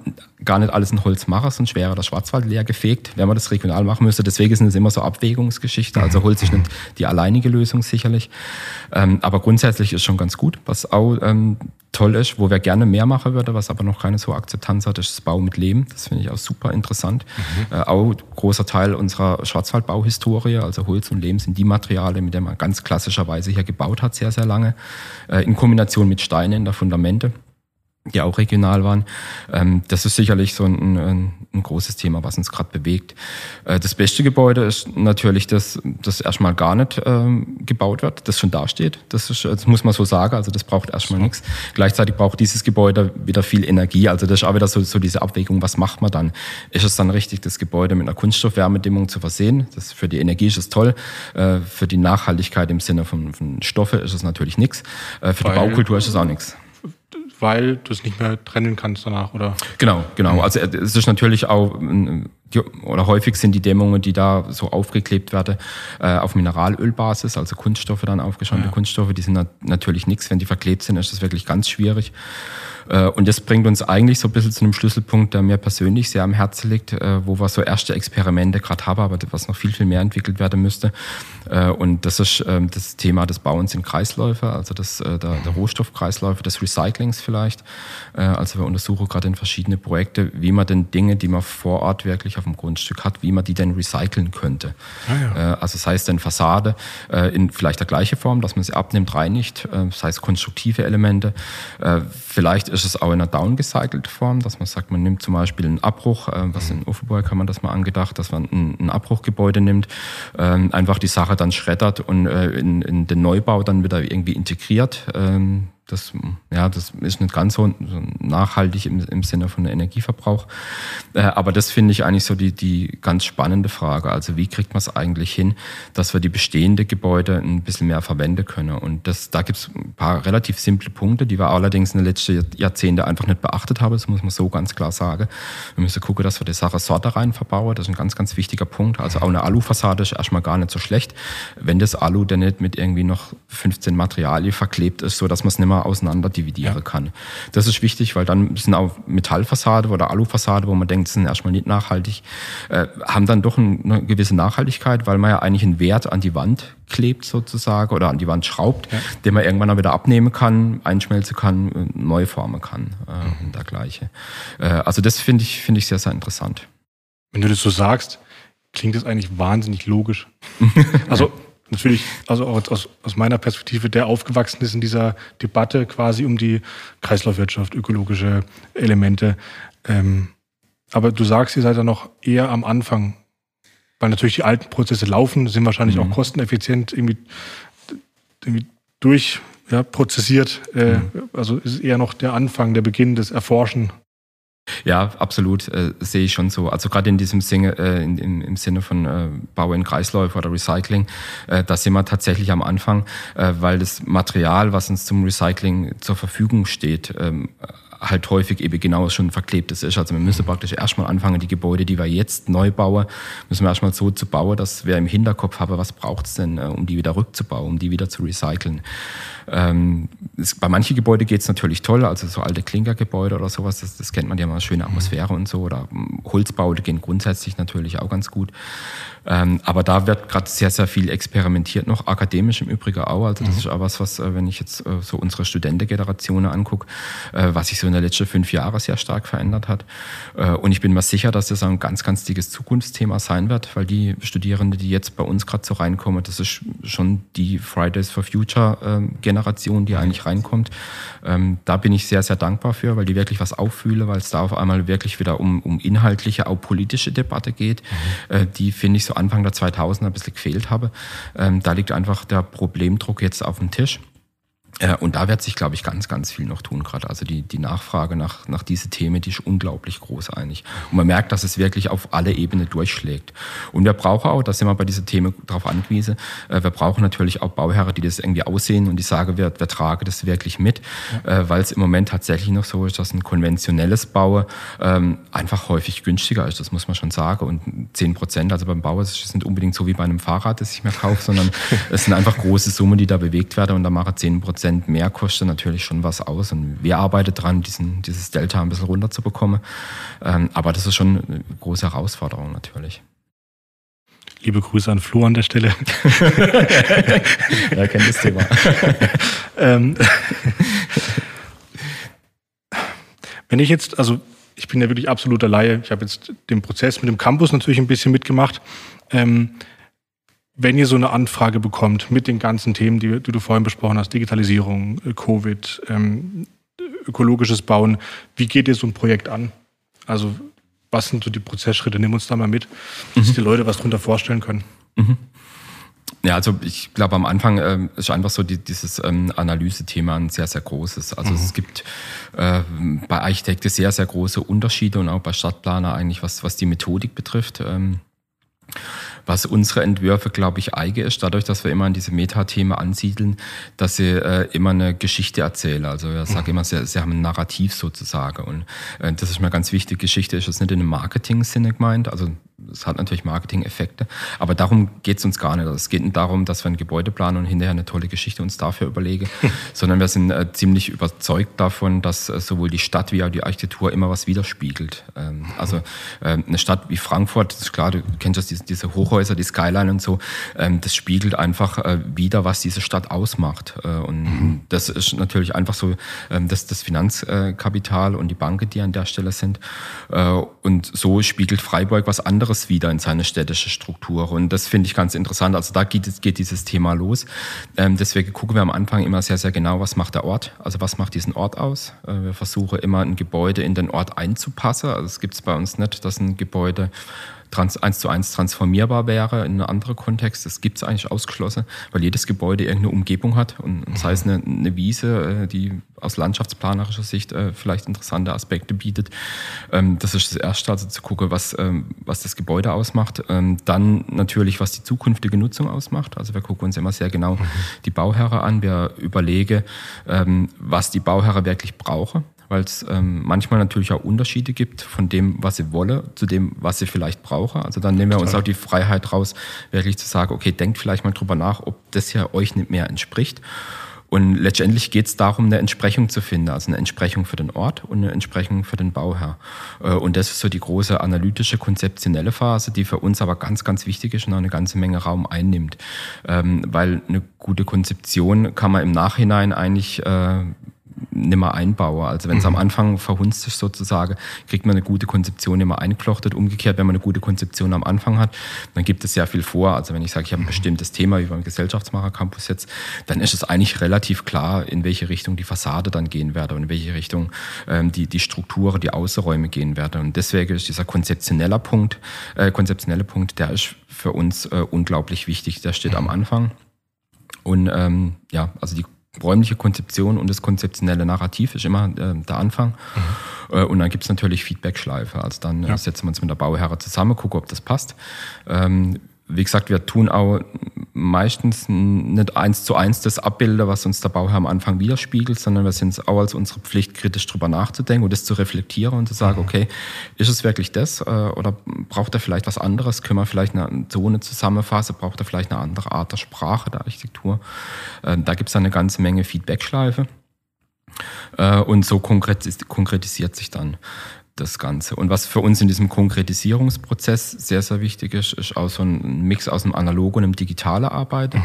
[0.44, 3.50] gar nicht alles in Holz machen, sonst wäre der Schwarzwald leer gefegt, wenn man das
[3.50, 4.22] regional machen müsste.
[4.22, 6.02] Deswegen sind es immer so Abwägungsgeschichten.
[6.02, 6.66] Also Holz ist nicht
[6.98, 8.30] die alleinige Lösung sicherlich.
[8.92, 10.58] Ähm, aber grundsätzlich ist schon ganz gut.
[10.66, 11.56] Was auch ähm,
[11.94, 14.98] toll ist, wo wir gerne mehr machen würden, was aber noch keine so Akzeptanz hat,
[14.98, 15.86] ist das Bau mit Lehm.
[15.90, 17.24] Das finde ich auch super interessant.
[17.70, 17.76] Mhm.
[17.76, 22.46] Äh, auch großer Teil unserer Schwarzwaldbauhistorie, also Holz und Lehm sind die Materialien, mit denen
[22.46, 24.74] man ganz klassischerweise hier gebaut hat, sehr, sehr lange,
[25.28, 27.32] äh, in Kombination mit Steinen in der Fundamente
[28.12, 29.06] die auch regional waren.
[29.50, 33.14] Ähm, das ist sicherlich so ein, ein, ein großes Thema, was uns gerade bewegt.
[33.64, 38.38] Äh, das beste Gebäude ist natürlich das, das erstmal gar nicht ähm, gebaut wird, das
[38.38, 38.98] schon dasteht.
[39.08, 41.42] Das, ist, das muss man so sagen, also das braucht erstmal nichts.
[41.72, 44.06] Gleichzeitig braucht dieses Gebäude wieder viel Energie.
[44.10, 46.32] Also das ist auch wieder so, so diese Abwägung, was macht man dann?
[46.72, 49.66] Ist es dann richtig, das Gebäude mit einer Kunststoffwärmedämmung zu versehen?
[49.74, 50.94] Das, für die Energie ist es toll.
[51.32, 54.82] Äh, für die Nachhaltigkeit im Sinne von, von Stoffe ist es natürlich nichts.
[55.22, 56.54] Äh, für Weil, die Baukultur ist es auch nichts
[57.44, 59.54] weil du es nicht mehr trennen kannst danach, oder?
[59.76, 60.40] Genau, genau.
[60.40, 61.78] Also äh, es ist natürlich auch,
[62.82, 65.56] oder häufig sind die Dämmungen, die da so aufgeklebt werden,
[66.00, 68.72] äh, auf Mineralölbasis, also Kunststoffe dann aufgeschäumte ja.
[68.72, 70.30] Kunststoffe, die sind natürlich nichts.
[70.30, 72.12] Wenn die verklebt sind, ist das wirklich ganz schwierig.
[72.88, 76.10] Äh, und das bringt uns eigentlich so ein bisschen zu einem Schlüsselpunkt, der mir persönlich
[76.10, 79.56] sehr am Herzen liegt, äh, wo wir so erste Experimente gerade haben, aber was noch
[79.56, 80.92] viel, viel mehr entwickelt werden müsste.
[81.48, 85.52] Äh, und das ist ähm, das Thema des Bauens in Kreisläufe, also das, der, der
[85.56, 87.64] Rohstoffkreisläufe, des Recyclings vielleicht.
[88.14, 92.04] Also wir untersuchen gerade in verschiedene Projekte, wie man denn Dinge, die man vor Ort
[92.04, 94.74] wirklich auf dem Grundstück hat, wie man die denn recyceln könnte.
[95.08, 95.54] Ah, ja.
[95.54, 96.74] Also das heißt, denn Fassade
[97.32, 101.34] in vielleicht der gleiche Form, dass man sie abnimmt, reinigt, das heißt konstruktive Elemente.
[102.10, 105.66] Vielleicht ist es auch in einer downgecycelt Form, dass man sagt, man nimmt zum Beispiel
[105.66, 108.90] einen Abbruch, äh, was in Offenburg kann man das mal angedacht, dass man ein, ein
[108.90, 109.88] Abbruchgebäude nimmt,
[110.36, 114.32] äh, einfach die Sache dann schreddert und äh, in, in, den Neubau dann wieder irgendwie
[114.32, 115.06] integriert.
[115.86, 116.14] Das,
[116.50, 117.74] ja, das ist nicht ganz so,
[118.18, 120.46] nachhaltig im, im Sinne von Energieverbrauch.
[121.12, 124.10] Äh, aber das finde ich eigentlich so die, die ganz spannende Frage.
[124.10, 125.56] Also wie kriegt man es eigentlich hin,
[125.92, 128.78] dass wir die bestehenden Gebäude ein bisschen mehr verwenden können?
[128.78, 132.06] Und das, da gibt es ein paar relativ simple Punkte, die wir allerdings in den
[132.06, 133.92] letzten Jahrzehnten einfach nicht beachtet haben.
[133.92, 135.28] Das muss man so ganz klar sagen.
[135.74, 137.74] Wir müssen gucken, dass wir die Sache Sorte rein verbauen.
[137.74, 139.00] Das ist ein ganz, ganz wichtiger Punkt.
[139.00, 141.14] Also auch eine Alufassade ist erstmal gar nicht so schlecht,
[141.60, 145.48] wenn das Alu dann nicht mit irgendwie noch 15 Materialien verklebt ist, so dass man
[145.48, 146.80] es nicht mehr immer auseinander dividieren ja.
[146.80, 147.10] kann.
[147.52, 151.52] Das ist wichtig, weil dann sind auch Metallfassade oder Alufassade, wo man denkt, sind erstmal
[151.52, 152.22] nicht nachhaltig,
[152.68, 156.34] äh, haben dann doch eine gewisse Nachhaltigkeit, weil man ja eigentlich einen Wert an die
[156.34, 158.98] Wand klebt sozusagen oder an die Wand schraubt, ja.
[159.24, 163.46] den man irgendwann auch wieder abnehmen kann, einschmelzen kann, neu formen kann äh, mhm.
[163.46, 164.10] und dergleichen.
[164.58, 166.68] Äh, also das finde ich, finde ich sehr, sehr interessant.
[167.32, 168.20] Wenn du das so sagst,
[168.72, 170.28] klingt das eigentlich wahnsinnig logisch.
[171.08, 171.32] also
[171.74, 176.60] natürlich, also aus, aus meiner Perspektive, der aufgewachsen ist in dieser Debatte quasi um die
[177.00, 178.40] Kreislaufwirtschaft, ökologische
[178.74, 179.36] Elemente.
[179.86, 180.28] Ähm,
[180.92, 183.14] aber du sagst, ihr seid ja noch eher am Anfang,
[183.98, 186.02] weil natürlich die alten Prozesse laufen, sind wahrscheinlich mhm.
[186.02, 187.16] auch kosteneffizient irgendwie,
[188.44, 188.66] irgendwie
[189.00, 190.62] durch ja, prozessiert.
[190.74, 191.30] Äh, mhm.
[191.32, 193.92] Also ist eher noch der Anfang, der Beginn des Erforschen
[194.84, 196.68] ja, absolut, äh, sehe ich schon so.
[196.68, 200.38] Also gerade in diesem Sinne, äh, in, in, im Sinne von äh, Bau in Kreisläufe
[200.38, 201.06] oder Recycling,
[201.46, 205.94] äh, da sind wir tatsächlich am Anfang, äh, weil das Material, was uns zum Recycling
[206.00, 207.50] zur Verfügung steht, ähm,
[208.10, 209.96] halt häufig eben genau schon verklebtes ist.
[209.98, 213.06] Also wir müssen praktisch erstmal anfangen, die Gebäude, die wir jetzt neu bauen,
[213.48, 216.58] müssen wir erstmal so zu bauen, dass wir im Hinterkopf haben, was braucht es denn,
[216.58, 218.82] äh, um die wieder rückzubauen, um die wieder zu recyceln.
[219.48, 223.80] Ähm, es, bei manchen Gebäuden geht es natürlich toll, also so alte Klinkergebäude oder sowas,
[223.80, 225.40] das, das kennt man ja mal, schöne Atmosphäre mhm.
[225.40, 225.62] und so.
[225.62, 228.52] Oder ähm, Holzbaute gehen grundsätzlich natürlich auch ganz gut.
[229.26, 233.26] Ähm, aber da wird gerade sehr, sehr viel experimentiert noch, akademisch im Übrigen auch.
[233.26, 233.58] Also das mhm.
[233.58, 236.86] ist auch was, was, äh, wenn ich jetzt äh, so unsere Studentengeneration angucke,
[237.32, 239.84] äh, was sich so in den letzten fünf Jahren sehr stark verändert hat.
[240.60, 243.84] Und ich bin mir sicher, dass das ein ganz, ganz dickes Zukunftsthema sein wird, weil
[243.84, 248.22] die Studierenden, die jetzt bei uns gerade so reinkommen, das ist schon die Fridays for
[248.22, 250.70] Future ähm, Generation, die eigentlich reinkommt.
[251.24, 254.30] Ähm, da bin ich sehr, sehr dankbar für, weil die wirklich was auffühle, weil es
[254.30, 257.82] da auf einmal wirklich wieder um, um inhaltliche, auch politische Debatte geht.
[258.30, 258.36] Mhm.
[258.36, 260.90] Äh, die finde ich so Anfang der 2000er ein bisschen gefehlt habe.
[261.36, 263.98] Ähm, da liegt einfach der Problemdruck jetzt auf dem Tisch.
[264.80, 267.08] Äh, und da wird sich, glaube ich, ganz, ganz viel noch tun gerade.
[267.08, 270.64] Also die, die Nachfrage nach, nach diese Themen, die ist unglaublich groß eigentlich.
[270.90, 273.32] Und man merkt, dass es wirklich auf alle Ebenen durchschlägt.
[273.72, 276.16] Und wir brauchen auch, da sind wir bei diesen Themen darauf angewiesen,
[276.48, 279.68] äh, wir brauchen natürlich auch Bauherren, die das irgendwie aussehen und die sagen, wir, wir
[279.68, 280.80] tragen das wirklich mit,
[281.24, 281.40] ja.
[281.40, 284.44] Äh, weil es im Moment tatsächlich noch so ist, dass ein konventionelles Bauen
[284.80, 287.46] ähm, einfach häufig günstiger ist, das muss man schon sagen.
[287.46, 290.60] Und zehn Prozent, also beim Bau, ist es nicht unbedingt so wie bei einem Fahrrad,
[290.60, 291.50] das ich mir kaufe, sondern
[291.90, 294.88] es sind einfach große Summen, die da bewegt werden und da machen zehn Prozent Prozent
[294.88, 296.50] mehr kostet natürlich schon was aus.
[296.50, 299.60] Und wir arbeiten dran, diesen, dieses Delta ein bisschen runterzubekommen.
[300.24, 303.02] Ähm, aber das ist schon eine große Herausforderung natürlich.
[304.40, 305.68] Liebe Grüße an Flo an der Stelle.
[307.70, 308.40] er kennt das Thema.
[309.58, 309.96] ähm,
[313.50, 314.18] wenn ich jetzt, also
[314.54, 315.82] ich bin ja wirklich absoluter Laie.
[315.84, 318.62] Ich habe jetzt den Prozess mit dem Campus natürlich ein bisschen mitgemacht.
[319.10, 319.56] Ähm,
[320.56, 323.98] wenn ihr so eine Anfrage bekommt mit den ganzen Themen, die, die du vorhin besprochen
[323.98, 326.46] hast, Digitalisierung, äh, Covid, ähm,
[327.06, 327.98] ökologisches Bauen,
[328.36, 329.52] wie geht ihr so ein Projekt an?
[330.06, 330.34] Also
[330.90, 331.98] was sind so die Prozessschritte?
[331.98, 332.68] Nimm uns da mal mit,
[333.14, 333.34] dass mhm.
[333.34, 334.64] die Leute was darunter vorstellen können.
[334.96, 335.16] Mhm.
[336.22, 340.30] Ja, also ich glaube, am Anfang äh, ist einfach so die, dieses ähm, Analysethema ein
[340.30, 341.14] sehr, sehr großes.
[341.14, 341.36] Also mhm.
[341.36, 341.84] es gibt
[342.36, 342.60] äh,
[343.08, 347.14] bei Architekten sehr, sehr große Unterschiede und auch bei Stadtplaner eigentlich, was, was die Methodik
[347.14, 347.60] betrifft.
[347.60, 348.00] Ähm,
[349.26, 353.36] was unsere Entwürfe, glaube ich, eigen ist, dadurch, dass wir immer an diese Metathemen ansiedeln,
[353.76, 355.84] dass sie äh, immer eine Geschichte erzählen.
[355.84, 358.42] Also ich sage immer, sie, sie haben ein Narrativ sozusagen.
[358.44, 358.64] Und
[359.00, 359.98] äh, das ist mir ganz wichtig.
[359.98, 362.10] Geschichte ist jetzt nicht in einem Marketing-Sinne gemeint.
[362.10, 362.30] Also
[362.72, 364.06] es hat natürlich Marketing-Effekte,
[364.38, 365.66] aber darum geht es uns gar nicht.
[365.66, 368.56] Es geht nicht darum, dass wir ein Gebäude planen und hinterher eine tolle Geschichte uns
[368.56, 369.28] dafür überlegen,
[369.72, 373.42] sondern wir sind äh, ziemlich überzeugt davon, dass äh, sowohl die Stadt wie auch die
[373.42, 375.04] Architektur immer was widerspiegelt.
[375.16, 375.78] Ähm, also
[376.20, 379.42] äh, eine Stadt wie Frankfurt, das ist klar, du kennst das, diese, diese Hochhäuser, die
[379.42, 380.18] Skyline und so,
[380.56, 383.74] ähm, das spiegelt einfach äh, wieder, was diese Stadt ausmacht.
[383.82, 384.60] Äh, und mhm.
[384.68, 385.94] das ist natürlich einfach so,
[386.30, 389.60] ähm, dass das Finanzkapital und die Banken, die an der Stelle sind.
[390.64, 394.30] Und so spiegelt Freiburg was anderes anderes wieder in seine städtische Struktur.
[394.30, 395.54] Und das finde ich ganz interessant.
[395.54, 397.26] Also da geht, geht dieses Thema los.
[397.76, 400.52] Ähm, deswegen gucken wir am Anfang immer sehr, sehr genau, was macht der Ort?
[400.58, 401.92] Also was macht diesen Ort aus?
[402.06, 404.90] Äh, wir versuchen immer ein Gebäude in den Ort einzupassen.
[404.90, 406.90] Also es gibt es bei uns nicht, dass ein Gebäude
[407.54, 410.44] trans, eins zu eins transformierbar wäre in einen anderen Kontext.
[410.44, 414.42] Das gibt es eigentlich ausgeschlossen, weil jedes Gebäude irgendeine Umgebung hat und sei es eine,
[414.44, 419.10] eine Wiese, äh, die aus landschaftsplanerischer Sicht äh, vielleicht interessante Aspekte bietet.
[419.72, 423.22] Ähm, das ist das Erste, also zu gucken, was, ähm, was das Gebäude ausmacht.
[423.28, 426.18] Ähm, dann natürlich, was die zukünftige Nutzung ausmacht.
[426.18, 427.46] Also wir gucken uns immer sehr genau mhm.
[427.84, 428.62] die Bauherren an.
[428.62, 429.62] Wir überlegen,
[430.58, 435.38] was die Bauherren wirklich brauchen weil es ähm, manchmal natürlich auch Unterschiede gibt von dem,
[435.40, 437.64] was sie wolle, zu dem, was sie vielleicht brauche.
[437.64, 439.34] Also dann nehmen wir uns auch die Freiheit raus,
[439.72, 442.88] wirklich zu sagen, okay, denkt vielleicht mal drüber nach, ob das ja euch nicht mehr
[442.88, 443.40] entspricht.
[444.08, 447.82] Und letztendlich geht es darum, eine Entsprechung zu finden, also eine Entsprechung für den Ort
[447.82, 449.36] und eine Entsprechung für den Bauherr.
[449.82, 453.64] Äh, und das ist so die große analytische, konzeptionelle Phase, die für uns aber ganz,
[453.64, 455.76] ganz wichtig ist und auch eine ganze Menge Raum einnimmt.
[456.28, 460.44] Ähm, weil eine gute Konzeption kann man im Nachhinein eigentlich äh,
[461.10, 462.06] nimmer einbaue.
[462.06, 462.54] Also wenn es mhm.
[462.54, 464.16] am Anfang verhunzt ist sozusagen,
[464.48, 466.34] kriegt man eine gute Konzeption immer eingeflochtet.
[466.34, 468.34] Umgekehrt, wenn man eine gute Konzeption am Anfang hat,
[468.74, 469.74] dann gibt es sehr viel vor.
[469.74, 470.48] Also wenn ich sage, ich habe ein mhm.
[470.48, 472.68] bestimmtes Thema wie beim Gesellschaftsmacher Campus jetzt,
[473.06, 476.64] dann ist es eigentlich relativ klar, in welche Richtung die Fassade dann gehen werde und
[476.64, 477.30] in welche Richtung
[477.68, 480.00] ähm, die, die Strukturen, die Außenräume gehen werden.
[480.00, 481.98] Und deswegen ist dieser konzeptionelle Punkt,
[482.36, 485.60] äh, konzeptionelle Punkt, der ist für uns äh, unglaublich wichtig.
[485.60, 486.50] Der steht am Anfang.
[487.42, 488.84] Und ähm, ja, also die
[489.22, 492.74] räumliche Konzeption und das konzeptionelle Narrativ ist immer äh, der Anfang.
[493.50, 493.56] Mhm.
[493.56, 495.22] Äh, und dann gibt es natürlich Feedback-Schleife.
[495.22, 495.76] Also dann äh, ja.
[495.76, 497.94] setzen wir uns mit der Bauherre zusammen, gucken, ob das passt.
[498.46, 500.40] Ähm, wie gesagt, wir tun auch
[500.92, 505.64] meistens nicht eins zu eins das Abbilder, was uns der Bauherr am Anfang widerspiegelt, sondern
[505.64, 509.08] wir sind es auch als unsere Pflicht, kritisch drüber nachzudenken und das zu reflektieren und
[509.08, 509.48] zu sagen, mhm.
[509.48, 509.68] okay,
[510.16, 511.52] ist es wirklich das äh, oder
[511.88, 513.02] braucht er vielleicht was anderes?
[513.02, 514.96] Können wir vielleicht eine Zone zusammenfassen?
[514.98, 517.40] Braucht er vielleicht eine andere Art der Sprache, der Architektur?
[518.02, 520.06] Äh, da gibt es eine ganze Menge Feedback-Schleife.
[521.38, 523.78] Äh, und so konkretisiert sich dann
[524.36, 524.96] das Ganze.
[524.96, 529.22] Und was für uns in diesem Konkretisierungsprozess sehr, sehr wichtig ist, ist auch so ein
[529.22, 531.38] Mix aus dem Analogen und dem Digitalen Arbeiten.
[531.38, 531.44] Mhm.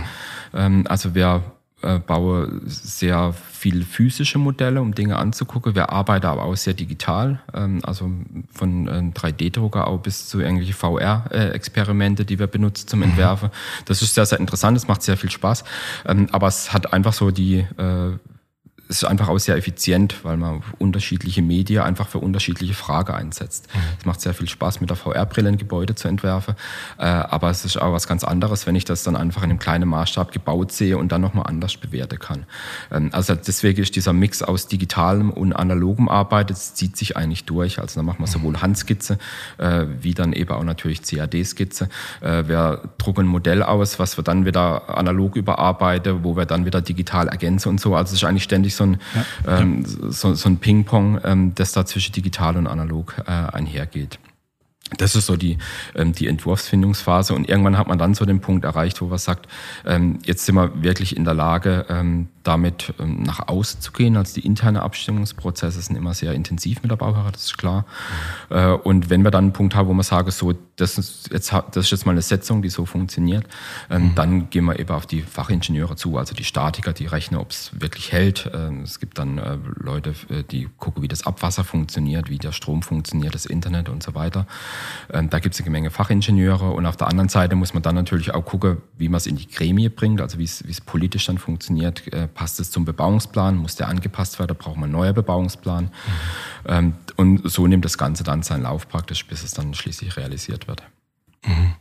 [0.53, 1.43] Ähm, also wir
[1.81, 5.75] äh, baue sehr viel physische Modelle, um Dinge anzugucken.
[5.75, 8.11] Wir arbeiten aber auch sehr digital, ähm, also
[8.51, 13.05] von äh, 3D-Drucker auch bis zu irgendwelche VR-Experimente, die wir benutzen zum mhm.
[13.05, 13.49] Entwerfen.
[13.85, 15.63] Das ist sehr, sehr interessant, es macht sehr viel Spaß,
[16.05, 18.17] ähm, aber es hat einfach so die äh,
[18.89, 23.67] ist einfach auch sehr effizient, weil man unterschiedliche Medien einfach für unterschiedliche Fragen einsetzt.
[23.71, 23.79] Mhm.
[23.99, 26.55] Es macht sehr viel Spaß, mit der VR-Brille ein Gebäude zu entwerfen.
[26.97, 29.59] Äh, aber es ist auch was ganz anderes, wenn ich das dann einfach in einem
[29.59, 32.47] kleinen Maßstab gebaut sehe und dann nochmal anders bewerten kann.
[32.91, 37.45] Ähm, also deswegen ist dieser Mix aus digitalem und analogem Arbeit, das zieht sich eigentlich
[37.45, 37.77] durch.
[37.77, 38.31] Also da machen wir mhm.
[38.31, 39.19] sowohl Handskizze
[39.59, 41.89] äh, wie dann eben auch natürlich CAD-Skizze.
[42.21, 46.65] Äh, wir drucken ein Modell aus, was wir dann wieder analog überarbeiten, wo wir dann
[46.65, 47.95] wieder digital ergänzen und so.
[47.95, 48.97] Also es ist eigentlich ständig so ein,
[49.45, 49.59] ja.
[49.59, 54.19] ähm, so, so, ein Ping-Pong, ähm, das da zwischen digital und analog äh, einhergeht.
[54.97, 55.59] Das ist so die,
[55.93, 57.35] ähm, die Entwurfsfindungsphase.
[57.35, 59.47] Und irgendwann hat man dann so den Punkt erreicht, wo man sagt,
[59.85, 64.17] ähm, jetzt sind wir wirklich in der Lage, ähm, damit ähm, nach außen zu gehen.
[64.17, 67.85] Also die interne Abstimmungsprozesse sind immer sehr intensiv mit der Bauherr, das ist klar.
[68.49, 68.55] Mhm.
[68.55, 71.51] Äh, und wenn wir dann einen Punkt haben, wo man sagen, so, das ist jetzt,
[71.51, 73.45] das ist jetzt mal eine Setzung, die so funktioniert,
[73.89, 74.15] ähm, mhm.
[74.15, 77.71] dann gehen wir eben auf die Fachingenieure zu, also die Statiker, die rechnen, ob es
[77.73, 78.49] wirklich hält.
[78.53, 82.51] Ähm, es gibt dann äh, Leute, äh, die gucken, wie das Abwasser funktioniert, wie der
[82.51, 84.47] Strom funktioniert, das Internet und so weiter.
[85.11, 87.95] Ähm, da gibt es eine Menge Fachingenieure und auf der anderen Seite muss man dann
[87.95, 91.37] natürlich auch gucken, wie man es in die Gremie bringt, also wie es, politisch dann
[91.37, 92.11] funktioniert.
[92.13, 93.57] Äh, passt es zum Bebauungsplan?
[93.57, 94.55] Muss der angepasst werden?
[94.57, 95.85] Braucht man einen neuen Bebauungsplan?
[95.85, 95.89] Mhm.
[96.65, 100.67] Ähm, und so nimmt das Ganze dann seinen Lauf praktisch, bis es dann schließlich realisiert
[100.67, 100.68] wird.
[101.45, 101.75] Mhm.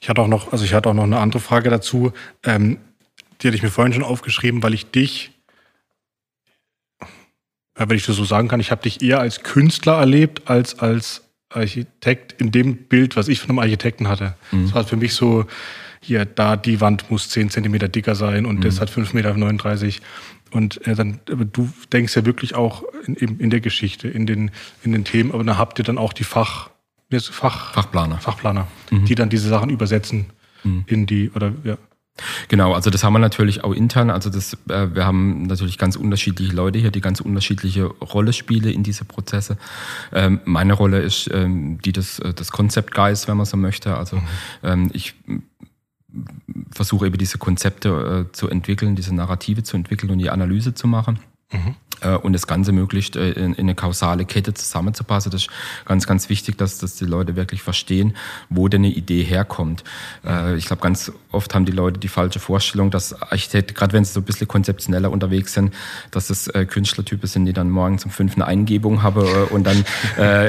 [0.00, 2.12] Ich hatte auch noch, also ich hatte auch noch eine andere Frage dazu.
[2.42, 2.78] Ähm,
[3.40, 5.30] die hatte ich mir vorhin schon aufgeschrieben, weil ich dich
[7.76, 11.22] wenn ich das so sagen kann, ich habe dich eher als Künstler erlebt als als
[11.48, 14.34] Architekt in dem Bild, was ich von einem Architekten hatte.
[14.50, 14.64] Mhm.
[14.64, 15.46] Das war für mich so,
[16.04, 18.60] hier, da die Wand muss 10 Zentimeter dicker sein und mhm.
[18.62, 20.06] das hat 5,39 Meter.
[20.50, 24.50] Und äh, dann, du denkst ja wirklich auch in, in der Geschichte, in den,
[24.82, 26.70] in den Themen, aber dann habt ihr dann auch die Fach,
[27.10, 29.04] Fach Fachplaner, Fachplaner mhm.
[29.04, 30.26] die dann diese Sachen übersetzen
[30.62, 30.84] mhm.
[30.86, 31.76] in die, oder ja.
[32.46, 34.08] Genau, also das haben wir natürlich auch intern.
[34.08, 38.72] Also das, äh, wir haben natürlich ganz unterschiedliche Leute hier, die ganz unterschiedliche Rolle spielen
[38.72, 39.56] in diese Prozesse.
[40.12, 43.96] Ähm, meine Rolle ist ähm, die des, äh, des Concept Guys, wenn man so möchte.
[43.96, 44.22] Also mhm.
[44.62, 45.14] ähm, ich
[46.70, 50.86] versuche eben diese Konzepte äh, zu entwickeln, diese Narrative zu entwickeln und die Analyse zu
[50.86, 51.18] machen.
[51.52, 51.76] Mhm.
[52.04, 55.30] Äh, und das Ganze möglichst äh, in, eine kausale Kette zusammenzupassen.
[55.30, 55.50] Das ist
[55.84, 58.14] ganz, ganz wichtig, dass, dass die Leute wirklich verstehen,
[58.48, 59.84] wo denn eine Idee herkommt.
[60.24, 64.04] Äh, ich glaube, ganz oft haben die Leute die falsche Vorstellung, dass Architekten, gerade wenn
[64.04, 65.74] sie so ein bisschen konzeptioneller unterwegs sind,
[66.10, 69.84] dass das Künstlertypen sind, die dann morgen zum fünften Eingebung haben und dann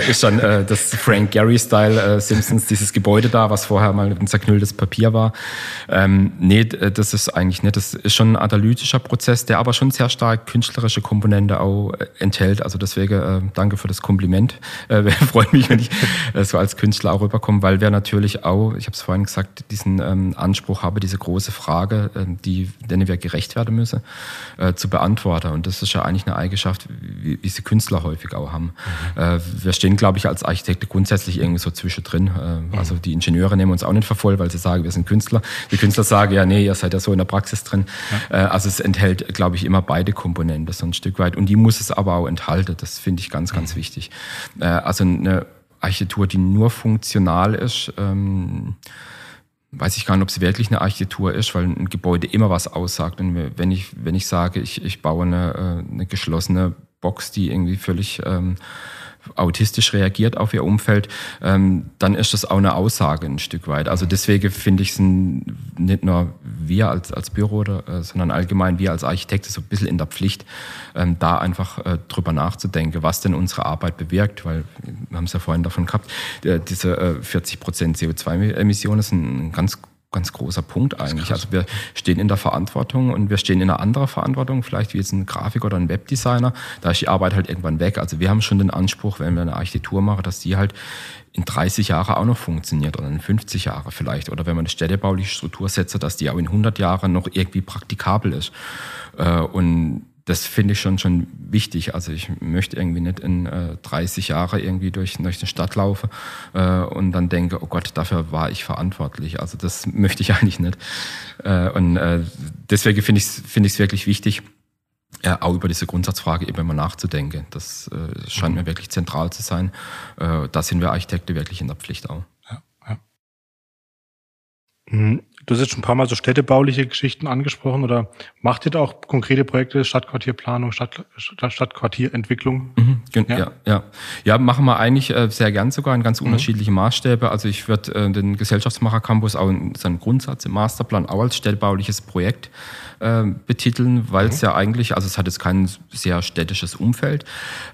[0.07, 5.13] ist dann das Frank Gehry-Style Simpsons, dieses Gebäude da, was vorher mal ein zerknülltes Papier
[5.13, 5.33] war.
[5.89, 7.75] Ähm, nee, das ist eigentlich nicht.
[7.75, 11.93] Das ist schon ein analytischer Prozess, der aber schon sehr stark künstlerische Komponenten Wochenende auch
[11.93, 12.63] äh, enthält.
[12.63, 14.55] Also deswegen äh, danke für das Kompliment.
[14.87, 15.89] Äh, freut mich, wenn ich
[16.33, 19.65] äh, so als Künstler auch rüberkomme, weil wir natürlich auch, ich habe es vorhin gesagt,
[19.71, 24.01] diesen ähm, Anspruch habe, diese große Frage, äh, die, denen wir gerecht werden müssen,
[24.57, 25.47] äh, zu beantworten.
[25.47, 28.73] Und das ist ja eigentlich eine Eigenschaft, wie, wie sie Künstler häufig auch haben.
[29.15, 29.21] Mhm.
[29.21, 32.27] Äh, wir stehen, glaube ich, als Architekte grundsätzlich irgendwie so zwischendrin.
[32.27, 32.77] Äh, mhm.
[32.77, 35.41] Also die Ingenieure nehmen uns auch nicht vervoll, weil sie sagen, wir sind Künstler.
[35.71, 37.85] Die Künstler sagen, ja, nee, ihr seid ja so in der Praxis drin.
[38.29, 38.43] Ja.
[38.43, 41.37] Äh, also es enthält, glaube ich, immer beide Komponenten, so ein Stück weit weit.
[41.37, 42.75] Und die muss es aber auch enthalten.
[42.79, 43.79] Das finde ich ganz, ganz mhm.
[43.79, 44.11] wichtig.
[44.59, 45.45] Äh, also eine
[45.79, 48.75] Architektur, die nur funktional ist, ähm,
[49.71, 52.67] weiß ich gar nicht, ob es wirklich eine Architektur ist, weil ein Gebäude immer was
[52.67, 53.19] aussagt.
[53.19, 57.51] Und wenn ich, wenn ich sage, ich, ich baue eine, äh, eine geschlossene Box, die
[57.51, 58.55] irgendwie völlig ähm,
[59.35, 61.07] autistisch reagiert auf ihr Umfeld,
[61.41, 63.89] ähm, dann ist das auch eine Aussage ein Stück weit.
[63.89, 68.79] Also deswegen finde ich es nicht nur wir als, als Büro, oder, äh, sondern allgemein
[68.79, 70.45] wir als Architekte so ein bisschen in der Pflicht,
[70.95, 74.63] ähm, da einfach äh, drüber nachzudenken, was denn unsere Arbeit bewirkt, weil
[75.09, 76.11] wir haben es ja vorhin davon gehabt,
[76.43, 79.79] äh, diese äh, 40 Prozent CO2-Emissionen sind ein ganz
[80.15, 81.31] ganz großer Punkt eigentlich.
[81.31, 84.97] Also wir stehen in der Verantwortung und wir stehen in einer anderen Verantwortung, vielleicht wie
[84.97, 86.53] jetzt ein Grafiker oder ein Webdesigner.
[86.81, 87.99] Da ist die Arbeit halt irgendwann weg.
[87.99, 90.73] Also wir haben schon den Anspruch, wenn wir eine Architektur machen, dass die halt
[91.33, 94.29] in 30 Jahren auch noch funktioniert oder in 50 Jahren vielleicht.
[94.29, 97.61] Oder wenn man eine städtebauliche Struktur setzt, dass die auch in 100 Jahren noch irgendwie
[97.61, 98.53] praktikabel ist.
[99.17, 101.93] Äh, und das finde ich schon schon wichtig.
[101.93, 106.09] Also ich möchte irgendwie nicht in äh, 30 Jahre irgendwie durch, durch eine Stadt laufen
[106.53, 109.39] äh, und dann denke, oh Gott, dafür war ich verantwortlich.
[109.39, 110.77] Also das möchte ich eigentlich nicht.
[111.43, 112.21] Äh, und äh,
[112.69, 114.41] deswegen finde ich es finde ich wirklich wichtig,
[115.21, 117.45] äh, auch über diese Grundsatzfrage eben mal nachzudenken.
[117.51, 118.61] Das äh, scheint mhm.
[118.61, 119.71] mir wirklich zentral zu sein.
[120.17, 122.23] Äh, da sind wir Architekte wirklich in der Pflicht auch.
[122.49, 122.97] Ja, ja.
[124.87, 125.21] Mhm.
[125.45, 128.09] Du hast jetzt schon ein paar Mal so städtebauliche Geschichten angesprochen oder
[128.41, 132.71] macht ihr da auch konkrete Projekte, Stadtquartierplanung, Stadt, Stadtquartierentwicklung?
[132.75, 133.37] Mhm, ja?
[133.37, 133.83] ja, ja.
[134.23, 136.27] Ja, machen wir eigentlich äh, sehr gern sogar in ganz mhm.
[136.27, 137.29] unterschiedliche Maßstäbe.
[137.29, 141.35] Also ich würde äh, den Gesellschaftsmacher Campus auch in seinem Grundsatz im Masterplan auch als
[141.35, 142.49] städtebauliches Projekt
[142.99, 144.47] äh, betiteln, weil es mhm.
[144.47, 147.25] ja eigentlich, also es hat jetzt kein sehr städtisches Umfeld,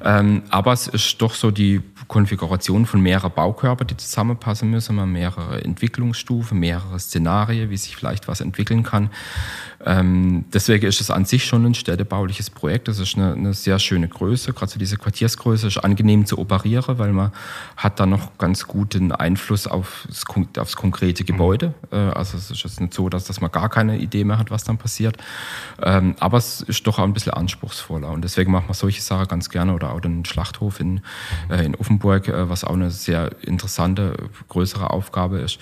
[0.04, 5.12] ähm, aber es ist doch so die Konfiguration von mehreren Baukörper, die zusammenpassen müssen, man
[5.12, 9.10] mehrere Entwicklungsstufen, mehrere Szenarien, wie sich vielleicht was entwickeln kann.
[9.86, 12.88] Ähm, deswegen ist es an sich schon ein städtebauliches Projekt.
[12.88, 16.98] Das ist eine, eine sehr schöne Größe, gerade so diese Quartiersgröße ist angenehm zu operieren,
[17.00, 17.32] weil man
[17.78, 20.26] hat da noch ganz guten Einfluss auf das,
[20.58, 21.74] aufs konkrete Gebäude.
[21.92, 21.98] Mhm.
[21.98, 24.52] Äh, also es ist jetzt nicht so, dass, dass man gar keine Idee mehr hat,
[24.52, 25.18] was dann passiert.
[25.82, 29.28] Ähm, aber es ist doch auch ein bisschen anspruchsvoller und deswegen macht man solche Sachen
[29.28, 31.02] ganz gerne oder auch den Schlachthof in,
[31.50, 34.16] äh, in Offenburg, äh, was auch eine sehr interessante,
[34.50, 35.60] größere Aufgabe ist.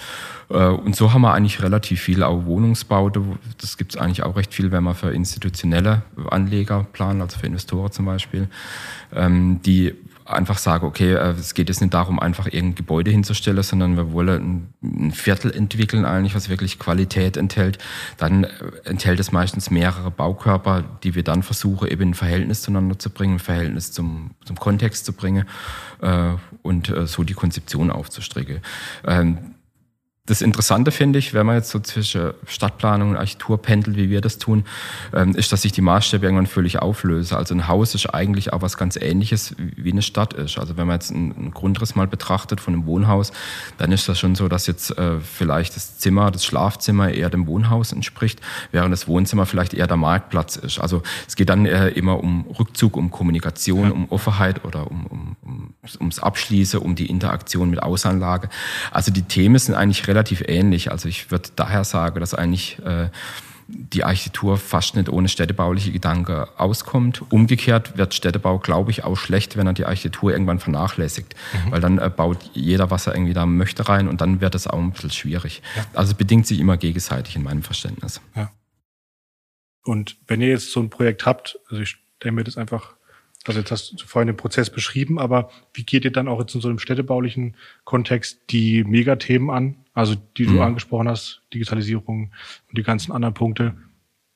[0.49, 3.09] Äh, und so haben wir eigentlich relativ viel auch Wohnungsbau.
[3.59, 7.45] Das gibt es eigentlich auch recht viel, wenn man für institutionelle Anleger planen, also für
[7.45, 8.47] Investoren zum Beispiel,
[9.13, 9.93] ähm, die
[10.25, 14.11] einfach sagen, okay, äh, es geht jetzt nicht darum, einfach irgendein Gebäude hinzustellen, sondern wir
[14.11, 17.77] wollen ein Viertel entwickeln eigentlich, was wirklich Qualität enthält.
[18.17, 18.49] Dann äh,
[18.85, 23.35] enthält es meistens mehrere Baukörper, die wir dann versuchen, eben ein Verhältnis zueinander zu bringen,
[23.35, 25.45] ein Verhältnis zum, zum Kontext zu bringen
[26.01, 28.59] äh, und so die Konzeption aufzustricken.
[29.05, 29.37] Ähm,
[30.29, 34.21] das Interessante finde ich, wenn man jetzt so zwischen Stadtplanung und Architektur pendelt, wie wir
[34.21, 34.63] das tun,
[35.11, 37.35] ähm, ist, dass sich die Maßstäbe irgendwann völlig auflösen.
[37.35, 40.59] Also ein Haus ist eigentlich auch was ganz Ähnliches, wie eine Stadt ist.
[40.59, 43.31] Also wenn man jetzt einen Grundriss mal betrachtet von einem Wohnhaus,
[43.79, 47.47] dann ist das schon so, dass jetzt äh, vielleicht das Zimmer, das Schlafzimmer eher dem
[47.47, 48.39] Wohnhaus entspricht,
[48.71, 50.77] während das Wohnzimmer vielleicht eher der Marktplatz ist.
[50.77, 53.91] Also es geht dann äh, immer um Rückzug, um Kommunikation, ja.
[53.91, 58.49] um Offenheit oder um, um, um, ums Abschließen, um die Interaktion mit Außenanlage.
[58.91, 60.91] Also die Themen sind eigentlich relativ relativ ähnlich.
[60.91, 63.09] Also ich würde daher sagen, dass eigentlich äh,
[63.67, 67.23] die Architektur fast nicht ohne städtebauliche Gedanken auskommt.
[67.31, 71.35] Umgekehrt wird Städtebau, glaube ich, auch schlecht, wenn er die Architektur irgendwann vernachlässigt.
[71.53, 71.71] Mhm.
[71.71, 74.67] Weil dann äh, baut jeder, was er irgendwie da möchte, rein und dann wird es
[74.67, 75.61] auch ein bisschen schwierig.
[75.75, 75.85] Ja.
[75.93, 78.19] Also es bedingt sich immer gegenseitig in meinem Verständnis.
[78.35, 78.51] Ja.
[79.83, 82.95] Und wenn ihr jetzt so ein Projekt habt, also ich stelle mir das einfach
[83.49, 86.53] also jetzt hast du vorhin den Prozess beschrieben, aber wie geht ihr dann auch jetzt
[86.53, 89.75] in so einem städtebaulichen Kontext die Megathemen an?
[89.93, 90.61] Also die du mhm.
[90.61, 92.31] angesprochen hast, Digitalisierung
[92.69, 93.73] und die ganzen anderen Punkte.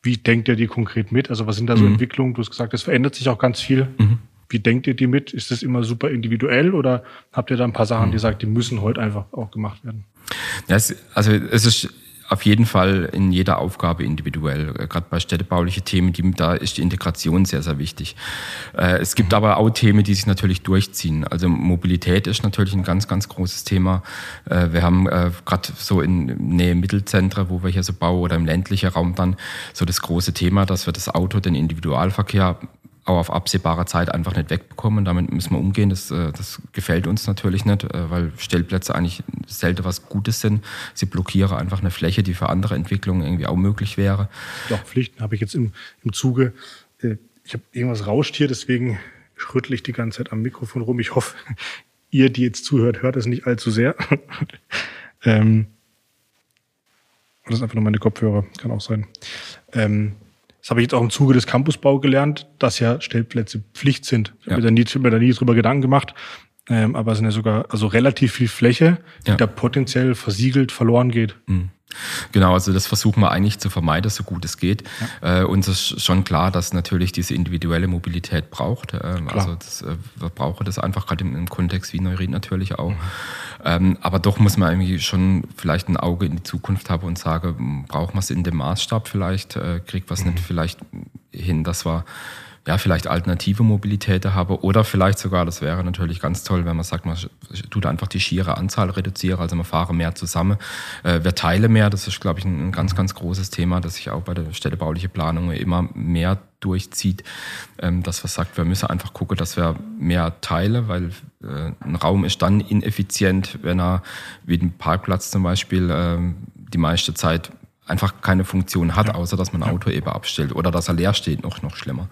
[0.01, 1.29] Wie denkt ihr die konkret mit?
[1.29, 1.93] Also was sind da so mhm.
[1.93, 2.33] Entwicklungen?
[2.33, 3.87] Du hast gesagt, es verändert sich auch ganz viel.
[3.97, 4.19] Mhm.
[4.49, 5.31] Wie denkt ihr die mit?
[5.31, 8.21] Ist das immer super individuell oder habt ihr da ein paar Sachen, die mhm.
[8.21, 10.05] sagt, die müssen heute einfach auch gemacht werden?
[10.67, 11.93] Ja, es, also es ist
[12.29, 14.69] auf jeden Fall in jeder Aufgabe individuell.
[14.79, 18.15] Äh, gerade bei städtebaulichen Themen, die, da ist die Integration sehr, sehr wichtig.
[18.77, 21.25] Äh, es gibt aber auch Themen, die sich natürlich durchziehen.
[21.25, 24.03] Also Mobilität ist natürlich ein ganz, ganz großes Thema.
[24.49, 28.45] Äh, wir haben gerade so in Nähe Mittelzentren, wo wir hier so bauen oder im
[28.45, 29.35] ländlichen Raum dann
[29.73, 32.57] so das große Thema, dass wir das Auto, den Individualverkehr
[33.05, 35.03] auch auf absehbare Zeit einfach nicht wegbekommen.
[35.03, 35.89] Damit müssen wir umgehen.
[35.89, 40.63] Das, äh, das gefällt uns natürlich nicht, äh, weil Stellplätze eigentlich selten was Gutes sind.
[40.93, 44.29] Sie blockieren einfach eine Fläche, die für andere Entwicklungen irgendwie auch möglich wäre.
[44.69, 45.73] Doch, Pflichten habe ich jetzt im,
[46.03, 46.53] im Zuge.
[47.01, 48.99] Äh, ich habe irgendwas rauscht hier, deswegen
[49.53, 50.99] rüttle ich die ganze Zeit am Mikrofon rum.
[50.99, 51.35] Ich hoffe,
[52.09, 53.95] ihr, die jetzt zuhört, hört es nicht allzu sehr.
[55.23, 55.67] ähm,
[57.45, 59.05] das ist einfach nur meine Kopfhörer, kann auch sein.
[59.73, 60.13] Ähm,
[60.63, 64.33] das habe ich jetzt auch im Zuge des Campusbau gelernt, dass ja Stellplätze Pflicht sind.
[64.39, 64.53] Ich ja.
[64.53, 66.13] habe mir, da nie, mir da nie drüber Gedanken gemacht.
[66.69, 68.97] Ähm, aber es sind ja sogar also relativ viel Fläche,
[69.27, 69.35] die ja.
[69.35, 71.35] da potenziell versiegelt verloren geht.
[71.47, 71.69] Mhm.
[72.31, 74.83] Genau, also das versuchen wir eigentlich zu vermeiden, so gut es geht.
[75.21, 75.41] Ja.
[75.41, 78.93] Äh, uns ist schon klar, dass natürlich diese individuelle Mobilität braucht.
[78.93, 82.79] Ähm, also das, äh, wir brauchen das einfach gerade im, im, Kontext wie Neuried natürlich
[82.79, 82.91] auch.
[82.91, 82.97] Mhm.
[83.63, 87.17] Ähm, aber doch muss man irgendwie schon vielleicht ein Auge in die Zukunft haben und
[87.17, 90.31] sagen, brauchen wir es in dem Maßstab vielleicht, äh, kriegt was mhm.
[90.31, 90.79] nicht vielleicht
[91.31, 92.05] hin, dass wir
[92.65, 96.85] ja, vielleicht alternative Mobilität habe oder vielleicht sogar, das wäre natürlich ganz toll, wenn man
[96.85, 97.17] sagt, man
[97.69, 100.57] tut einfach die schiere Anzahl reduzieren, also man fahre mehr zusammen,
[101.03, 104.09] äh, wir teilen mehr, das ist, glaube ich, ein, ganz, ganz großes Thema, das sich
[104.11, 107.23] auch bei der städtebaulichen Planung immer mehr durchzieht,
[107.79, 111.11] ähm, dass man sagt, wir müssen einfach gucken, dass wir mehr teilen, weil
[111.43, 114.03] äh, ein Raum ist dann ineffizient, wenn er
[114.43, 116.17] wie ein Parkplatz zum Beispiel äh,
[116.55, 117.51] die meiste Zeit
[117.85, 121.13] einfach keine Funktion hat, außer dass man ein Auto eben abstellt oder dass er leer
[121.13, 122.07] steht, noch, noch schlimmer.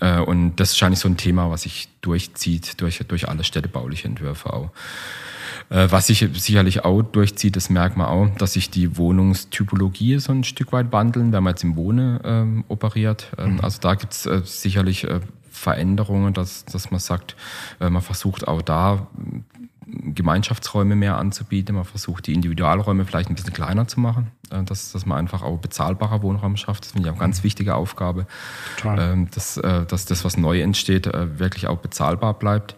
[0.00, 4.08] Äh, und das ist wahrscheinlich so ein Thema, was sich durchzieht durch, durch alle städtebauliche
[4.08, 4.70] Entwürfe auch.
[5.70, 10.32] Äh, was sich sicherlich auch durchzieht, das merkt man auch, dass sich die Wohnungstypologie so
[10.32, 13.32] ein Stück weit wandeln, wenn man jetzt im Wohnen ähm, operiert.
[13.36, 13.60] Ähm, mhm.
[13.60, 17.36] Also da gibt es äh, sicherlich äh, Veränderungen, dass, dass man sagt,
[17.80, 19.08] äh, man versucht auch da
[19.86, 21.74] Gemeinschaftsräume mehr anzubieten.
[21.74, 25.42] Man versucht, die Individualräume vielleicht ein bisschen kleiner zu machen, äh, dass, dass man einfach
[25.42, 26.84] auch bezahlbarer Wohnraum schafft.
[26.84, 28.26] Das finde ich auch eine ganz wichtige Aufgabe,
[28.76, 29.12] Total.
[29.12, 32.76] Ähm, dass, äh, dass das, was neu entsteht, wirklich auch bezahlbar bleibt.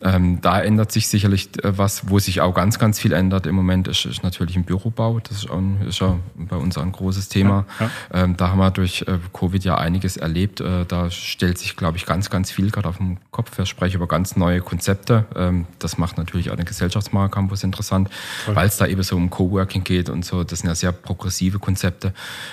[0.00, 3.54] Ähm, da ändert sich sicherlich äh, was, wo sich auch ganz, ganz viel ändert im
[3.54, 5.18] Moment, ist, ist natürlich im Bürobau.
[5.20, 7.66] Das ist, auch, ist ja bei uns ein großes Thema.
[7.80, 8.24] Ja, ja.
[8.24, 10.60] Ähm, da haben wir durch äh, Covid ja einiges erlebt.
[10.60, 13.58] Äh, da stellt sich, glaube ich, ganz, ganz viel gerade auf dem Kopf.
[13.58, 15.24] Wir sprechen über ganz neue Konzepte.
[15.34, 18.08] Ähm, das macht natürlich auch den Gesellschaftsmarkt Campus interessant,
[18.46, 20.44] weil es da eben so um Coworking geht und so.
[20.44, 22.12] Das sind ja sehr progressive Konzepte,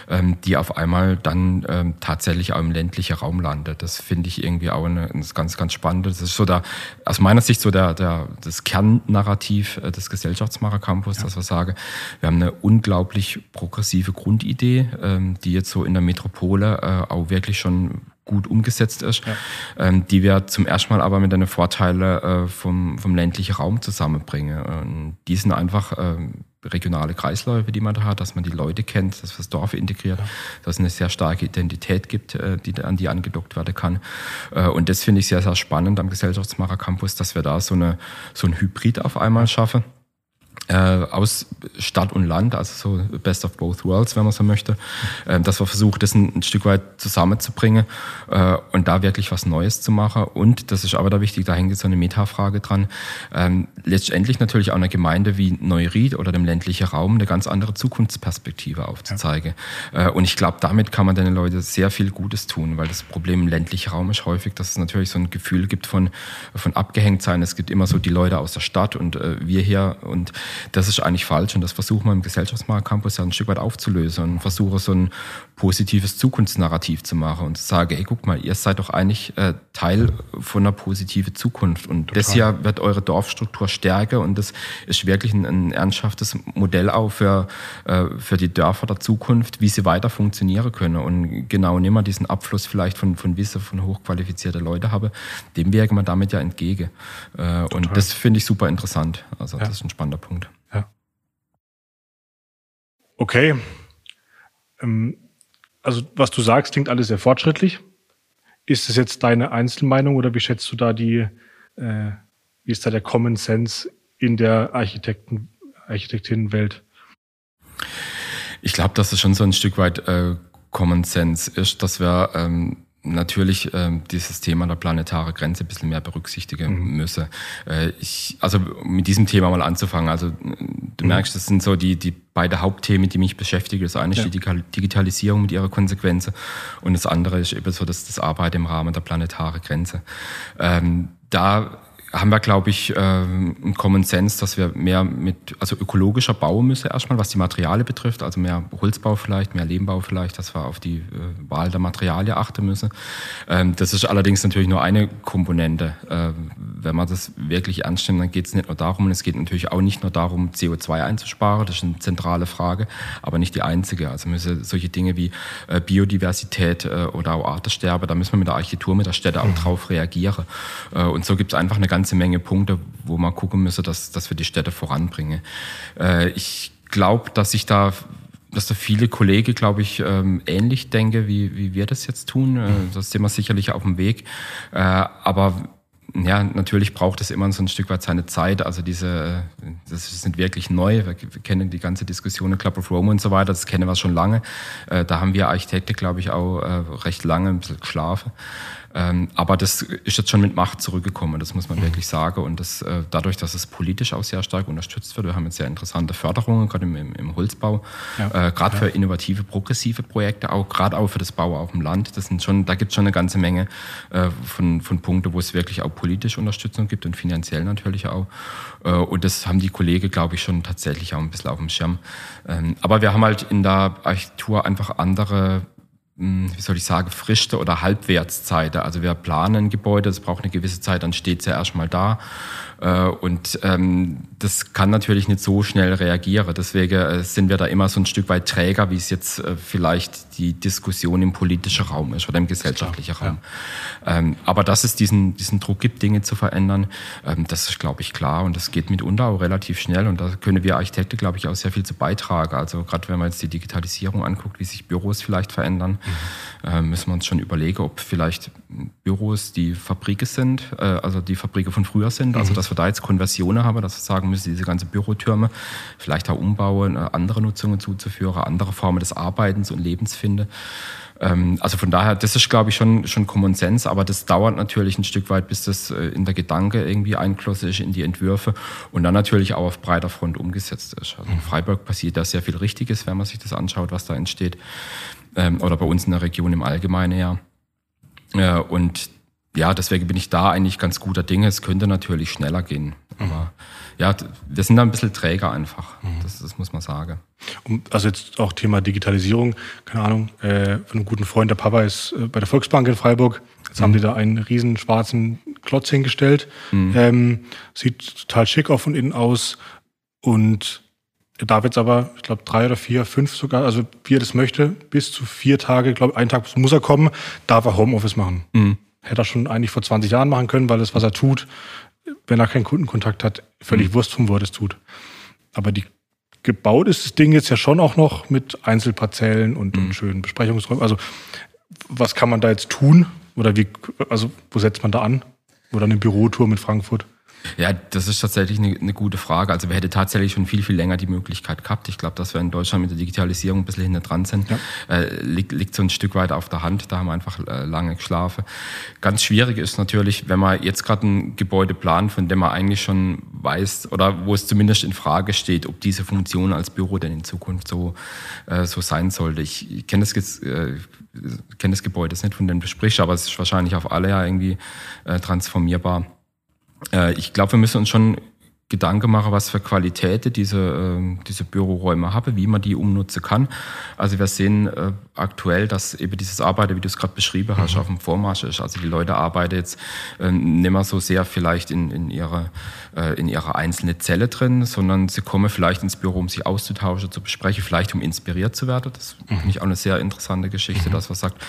[0.10, 3.76] ähm, die auf einmal dann ähm, tatsächlich auch im ländlichen Raum landen.
[3.78, 6.06] Das finde ich irgendwie auch eine, eine ganz, ganz spannend.
[6.08, 6.64] Das ist so da
[7.06, 11.24] aus meiner meiner Sicht so der, der, das Kernnarrativ äh, des Gesellschaftsmacher Campus, ja.
[11.24, 11.76] dass wir sagen,
[12.22, 17.30] wir haben eine unglaublich progressive Grundidee, ähm, die jetzt so in der Metropole äh, auch
[17.30, 19.36] wirklich schon gut umgesetzt ist, ja.
[19.78, 23.82] ähm, die wir zum ersten Mal aber mit den Vorteilen äh, vom, vom ländlichen Raum
[23.82, 24.64] zusammenbringen.
[24.64, 28.84] Und die sind einfach ähm, regionale Kreisläufe, die man da hat, dass man die Leute
[28.84, 30.26] kennt, dass das Dorf integriert, ja.
[30.64, 34.00] dass es eine sehr starke Identität gibt, äh, die an die angedockt werden kann.
[34.52, 37.76] Äh, und das finde ich sehr, sehr spannend am Gesellschaftsmacher Campus, dass wir da so,
[37.76, 37.98] eine,
[38.34, 39.84] so ein Hybrid auf einmal schaffen
[40.68, 41.46] äh, aus
[41.78, 44.78] Stadt und Land, also so Best of Both Worlds, wenn man so möchte,
[45.26, 47.86] äh, dass wir versuchen, das ein, ein, Stück weit zusammenzubringen
[48.30, 50.24] äh, und da wirklich was Neues zu machen.
[50.24, 52.88] Und das ist aber da wichtig, da hängt so eine Metafrage dran.
[53.34, 57.74] Ähm, letztendlich natürlich auch eine Gemeinde wie Neuried oder dem ländlichen Raum eine ganz andere
[57.74, 59.54] Zukunftsperspektive aufzuzeigen.
[59.94, 60.08] Ja.
[60.08, 63.04] Äh, und ich glaube, damit kann man den Leuten sehr viel Gutes tun, weil das
[63.04, 66.10] Problem im ländlichen Raum ist häufig, dass es natürlich so ein Gefühl gibt von,
[66.56, 67.42] von Abgehängtsein.
[67.42, 70.32] Es gibt immer so die Leute aus der Stadt und äh, wir hier und
[70.72, 73.60] das ist eigentlich falsch und das versuchen wir im Gesellschaftsmarkt Campus ja ein Stück weit
[73.60, 75.10] aufzulösen und versuche so ein
[75.56, 79.54] positives Zukunftsnarrativ zu machen und zu sagen, ey, guck mal, ihr seid doch eigentlich äh,
[79.72, 82.24] Teil von einer positiven Zukunft und Total.
[82.24, 84.54] das Jahr wird eure Dorfstruktur stärker und das
[84.86, 87.48] ist wirklich ein, ein ernsthaftes Modell auch für,
[87.86, 92.26] äh, für die Dörfer der Zukunft, wie sie weiter funktionieren können und genau wir diesen
[92.26, 95.12] Abfluss vielleicht von, von Wissen von hochqualifizierten Leuten habe,
[95.56, 96.90] dem wirken wir damit ja entgegen
[97.38, 99.64] äh, und das finde ich super interessant, also ja.
[99.64, 100.50] das ist ein spannender Punkt.
[100.74, 100.90] Ja.
[103.18, 103.56] Okay.
[104.82, 105.18] Ähm,
[105.86, 107.80] also was du sagst, klingt alles sehr fortschrittlich.
[108.66, 111.28] Ist es jetzt deine Einzelmeinung oder wie schätzt du da die,
[111.76, 112.12] äh,
[112.64, 115.50] wie ist da der Common Sense in der Architekten,
[115.88, 116.84] Architektinnenwelt?
[118.62, 120.36] Ich glaube, dass es schon so ein Stück weit äh,
[120.72, 125.90] Common Sense ist, dass wir ähm, natürlich ähm, dieses Thema der planetare Grenze ein bisschen
[125.90, 126.98] mehr berücksichtigen mhm.
[126.98, 127.30] müsse.
[127.66, 130.10] Äh, ich, also mit diesem Thema mal anzufangen.
[130.10, 131.08] Also du mhm.
[131.08, 133.84] merkst, das sind so die, die beide Hauptthemen, die mich beschäftigen.
[133.84, 134.24] Das eine ja.
[134.24, 134.42] ist die
[134.76, 136.34] Digitalisierung mit ihrer Konsequenzen
[136.82, 140.02] und das andere ist eben so das, das Arbeiten im Rahmen der planetaren Grenze.
[140.60, 141.78] Ähm, da
[142.16, 146.66] haben wir, glaube ich, äh, einen Common Sense, dass wir mehr mit, also ökologischer bauen
[146.66, 150.64] müssen erstmal, was die Materialien betrifft, also mehr Holzbau vielleicht, mehr Lehmbau vielleicht, dass wir
[150.64, 152.90] auf die äh, Wahl der Materialien achten müssen.
[153.50, 155.96] Ähm, das ist allerdings natürlich nur eine Komponente.
[156.10, 159.24] Äh, wenn man das wirklich ernst nimmt, dann geht es nicht nur darum, und es
[159.24, 162.88] geht natürlich auch nicht nur darum, CO2 einzusparen, das ist eine zentrale Frage,
[163.22, 164.10] aber nicht die einzige.
[164.10, 165.32] Also müssen solche Dinge wie
[165.68, 169.42] äh, Biodiversität äh, oder auch Artensterbe, da müssen wir mit der Architektur, mit der Städte
[169.42, 169.56] auch mhm.
[169.56, 170.46] drauf reagieren.
[170.92, 174.12] Und so gibt es einfach eine ganze ganze Menge Punkte, wo man gucken müsse, dass,
[174.12, 175.42] dass wir die Städte voranbringen.
[176.00, 177.94] Äh, ich glaube, dass ich da
[178.52, 182.56] dass da viele Kollegen, glaube ich, ähm, ähnlich denken, wie, wie wir das jetzt tun.
[182.56, 184.24] Äh, das sind wir sicherlich auf dem Weg.
[184.72, 185.68] Äh, aber
[186.14, 188.66] ja, natürlich braucht es immer so ein Stück weit seine Zeit.
[188.66, 191.06] Also diese, äh, das sind wirklich neu.
[191.06, 193.48] Wir kennen die ganze Diskussion in Club of Rome und so weiter.
[193.48, 194.42] Das kennen wir schon lange.
[194.90, 198.32] Äh, da haben wir Architekten, glaube ich, auch äh, recht lange ein bisschen geschlafen.
[198.96, 201.84] Ähm, aber das ist jetzt schon mit Macht zurückgekommen, das muss man mhm.
[201.84, 202.42] wirklich sagen.
[202.42, 205.58] Und das, äh, dadurch, dass es politisch auch sehr stark unterstützt wird, wir haben jetzt
[205.58, 207.84] sehr interessante Förderungen, gerade im, im Holzbau,
[208.18, 208.28] ja.
[208.28, 208.80] äh, gerade ja.
[208.80, 212.16] für innovative, progressive Projekte, auch gerade auch für das Bau auf dem Land.
[212.16, 213.68] Das sind schon, da gibt es schon eine ganze Menge
[214.12, 218.28] äh, von, von Punkten, wo es wirklich auch politische Unterstützung gibt und finanziell natürlich auch.
[218.86, 221.68] Äh, und das haben die Kollegen, glaube ich, schon tatsächlich auch ein bisschen auf dem
[221.68, 222.00] Schirm.
[222.48, 225.64] Ähm, aber wir haben halt in der Architektur einfach andere
[226.18, 228.78] wie soll ich sagen, Friste oder Halbwertszeit.
[228.78, 231.90] Also wir planen ein Gebäude, das braucht eine gewisse Zeit, dann steht es ja erstmal
[231.90, 232.20] da.
[232.82, 236.54] Äh, und ähm, das kann natürlich nicht so schnell reagieren.
[236.56, 239.56] Deswegen äh, sind wir da immer so ein Stück weit träger, wie es jetzt äh,
[239.56, 243.38] vielleicht die Diskussion im politischen Raum ist oder im gesellschaftlichen Raum.
[244.06, 244.18] Ja.
[244.18, 246.88] Ähm, aber dass es diesen, diesen Druck gibt, Dinge zu verändern,
[247.26, 248.44] ähm, das ist, glaube ich, klar.
[248.44, 250.08] Und das geht mitunter auch relativ schnell.
[250.08, 252.56] Und da können wir Architekten, glaube ich, auch sehr viel zu beitragen.
[252.56, 255.98] Also gerade wenn man jetzt die Digitalisierung anguckt, wie sich Büros vielleicht verändern,
[256.64, 256.90] mhm.
[256.90, 258.52] müssen wir uns schon überlegen, ob vielleicht
[259.04, 262.36] Büros die Fabrike sind, also die Fabrike von früher sind.
[262.36, 262.56] Also mhm.
[262.66, 265.52] Dass wir da jetzt Konversionen haben, dass wir sagen müssen, diese ganzen Bürotürme
[266.00, 270.48] vielleicht auch umbauen, äh, andere Nutzungen zuzuführen, andere Formen des Arbeitens und Lebens finden.
[271.20, 274.56] Ähm, also von daher, das ist, glaube ich, schon, schon Common Sense, aber das dauert
[274.56, 278.02] natürlich ein Stück weit, bis das äh, in der Gedanke irgendwie eingeschlossen ist in die
[278.02, 278.56] Entwürfe
[278.92, 281.18] und dann natürlich auch auf breiter Front umgesetzt ist.
[281.20, 284.16] Also in Freiburg passiert da sehr viel Richtiges, wenn man sich das anschaut, was da
[284.16, 284.58] entsteht.
[285.36, 287.38] Ähm, oder bei uns in der Region im Allgemeinen ja.
[288.34, 289.15] Äh, und
[289.56, 291.48] ja, deswegen bin ich da eigentlich ganz guter Dinge.
[291.48, 292.96] Es könnte natürlich schneller gehen.
[293.18, 293.32] Mhm.
[293.32, 293.54] Aber
[293.98, 294.16] ja,
[294.48, 296.02] wir sind da ein bisschen träger einfach.
[296.04, 296.20] Mhm.
[296.22, 297.20] Das, das, muss man sagen.
[297.64, 301.82] Und also jetzt auch Thema Digitalisierung, keine Ahnung, äh, von einem guten Freund, der Papa
[301.84, 303.42] ist äh, bei der Volksbank in Freiburg.
[303.68, 303.84] Jetzt mhm.
[303.84, 306.48] haben die da einen riesen schwarzen Klotz hingestellt.
[306.72, 306.94] Mhm.
[306.96, 307.40] Ähm,
[307.74, 309.58] sieht total schick auch von innen aus.
[310.22, 310.84] Und
[311.38, 314.34] er darf jetzt aber, ich glaube, drei oder vier, fünf sogar, also wie er das
[314.34, 317.10] möchte, bis zu vier Tage, glaube einen Tag muss er kommen,
[317.46, 318.46] darf er Homeoffice machen.
[318.54, 318.78] Mhm.
[319.06, 321.48] Hätte er schon eigentlich vor 20 Jahren machen können, weil das, was er tut,
[322.28, 323.94] wenn er keinen Kundenkontakt hat, völlig mhm.
[323.94, 324.78] Wurst vom Wort es tut.
[325.54, 325.86] Aber die
[326.44, 329.86] gebaut ist das Ding jetzt ja schon auch noch mit Einzelparzellen und, mhm.
[329.86, 330.82] und schönen Besprechungsräumen.
[330.82, 330.98] Also
[331.90, 333.06] was kann man da jetzt tun?
[333.36, 333.68] Oder wie,
[334.10, 335.24] also wo setzt man da an?
[335.72, 337.06] Oder eine Bürotour mit Frankfurt?
[337.58, 339.54] Ja, das ist tatsächlich eine, eine, gute Frage.
[339.54, 341.88] Also wir hätten tatsächlich schon viel, viel länger die Möglichkeit gehabt.
[341.90, 344.50] Ich glaube, dass wir in Deutschland mit der Digitalisierung ein bisschen hinter dran sind.
[344.50, 344.60] Ja.
[344.90, 346.92] Äh, liegt, liegt so ein Stück weit auf der Hand.
[346.92, 348.44] Da haben wir einfach äh, lange geschlafen.
[349.02, 352.82] Ganz schwierig ist natürlich, wenn man jetzt gerade ein Gebäude plant, von dem man eigentlich
[352.82, 357.14] schon weiß oder wo es zumindest in Frage steht, ob diese Funktion als Büro denn
[357.14, 357.94] in Zukunft so,
[358.48, 359.42] äh, so sein sollte.
[359.42, 360.76] Ich, ich kenne das, äh,
[361.58, 364.26] kenn das Gebäude nicht, von dem du sprichst, aber es ist wahrscheinlich auf alle ja
[364.26, 364.58] irgendwie
[365.06, 366.06] äh, transformierbar.
[366.94, 368.18] Äh, ich glaube, wir müssen uns schon
[368.70, 373.48] Gedanken machen, was für Qualität diese, äh, diese Büroräume haben, wie man die umnutzen kann.
[373.96, 377.76] Also wir sehen äh, aktuell, dass eben dieses Arbeiten, wie du es gerade beschrieben hast,
[377.76, 377.80] mhm.
[377.82, 378.60] auf dem Vormarsch ist.
[378.60, 379.80] Also die Leute arbeiten jetzt
[380.20, 382.50] äh, nicht mehr so sehr vielleicht in, in, ihre,
[382.96, 387.12] äh, in ihre einzelne Zelle drin, sondern sie kommen vielleicht ins Büro, um sich auszutauschen,
[387.12, 388.92] zu besprechen, vielleicht um inspiriert zu werden.
[388.94, 389.38] Das mhm.
[389.38, 390.94] finde ich auch eine sehr interessante Geschichte, mhm.
[390.94, 391.42] dass man sagt,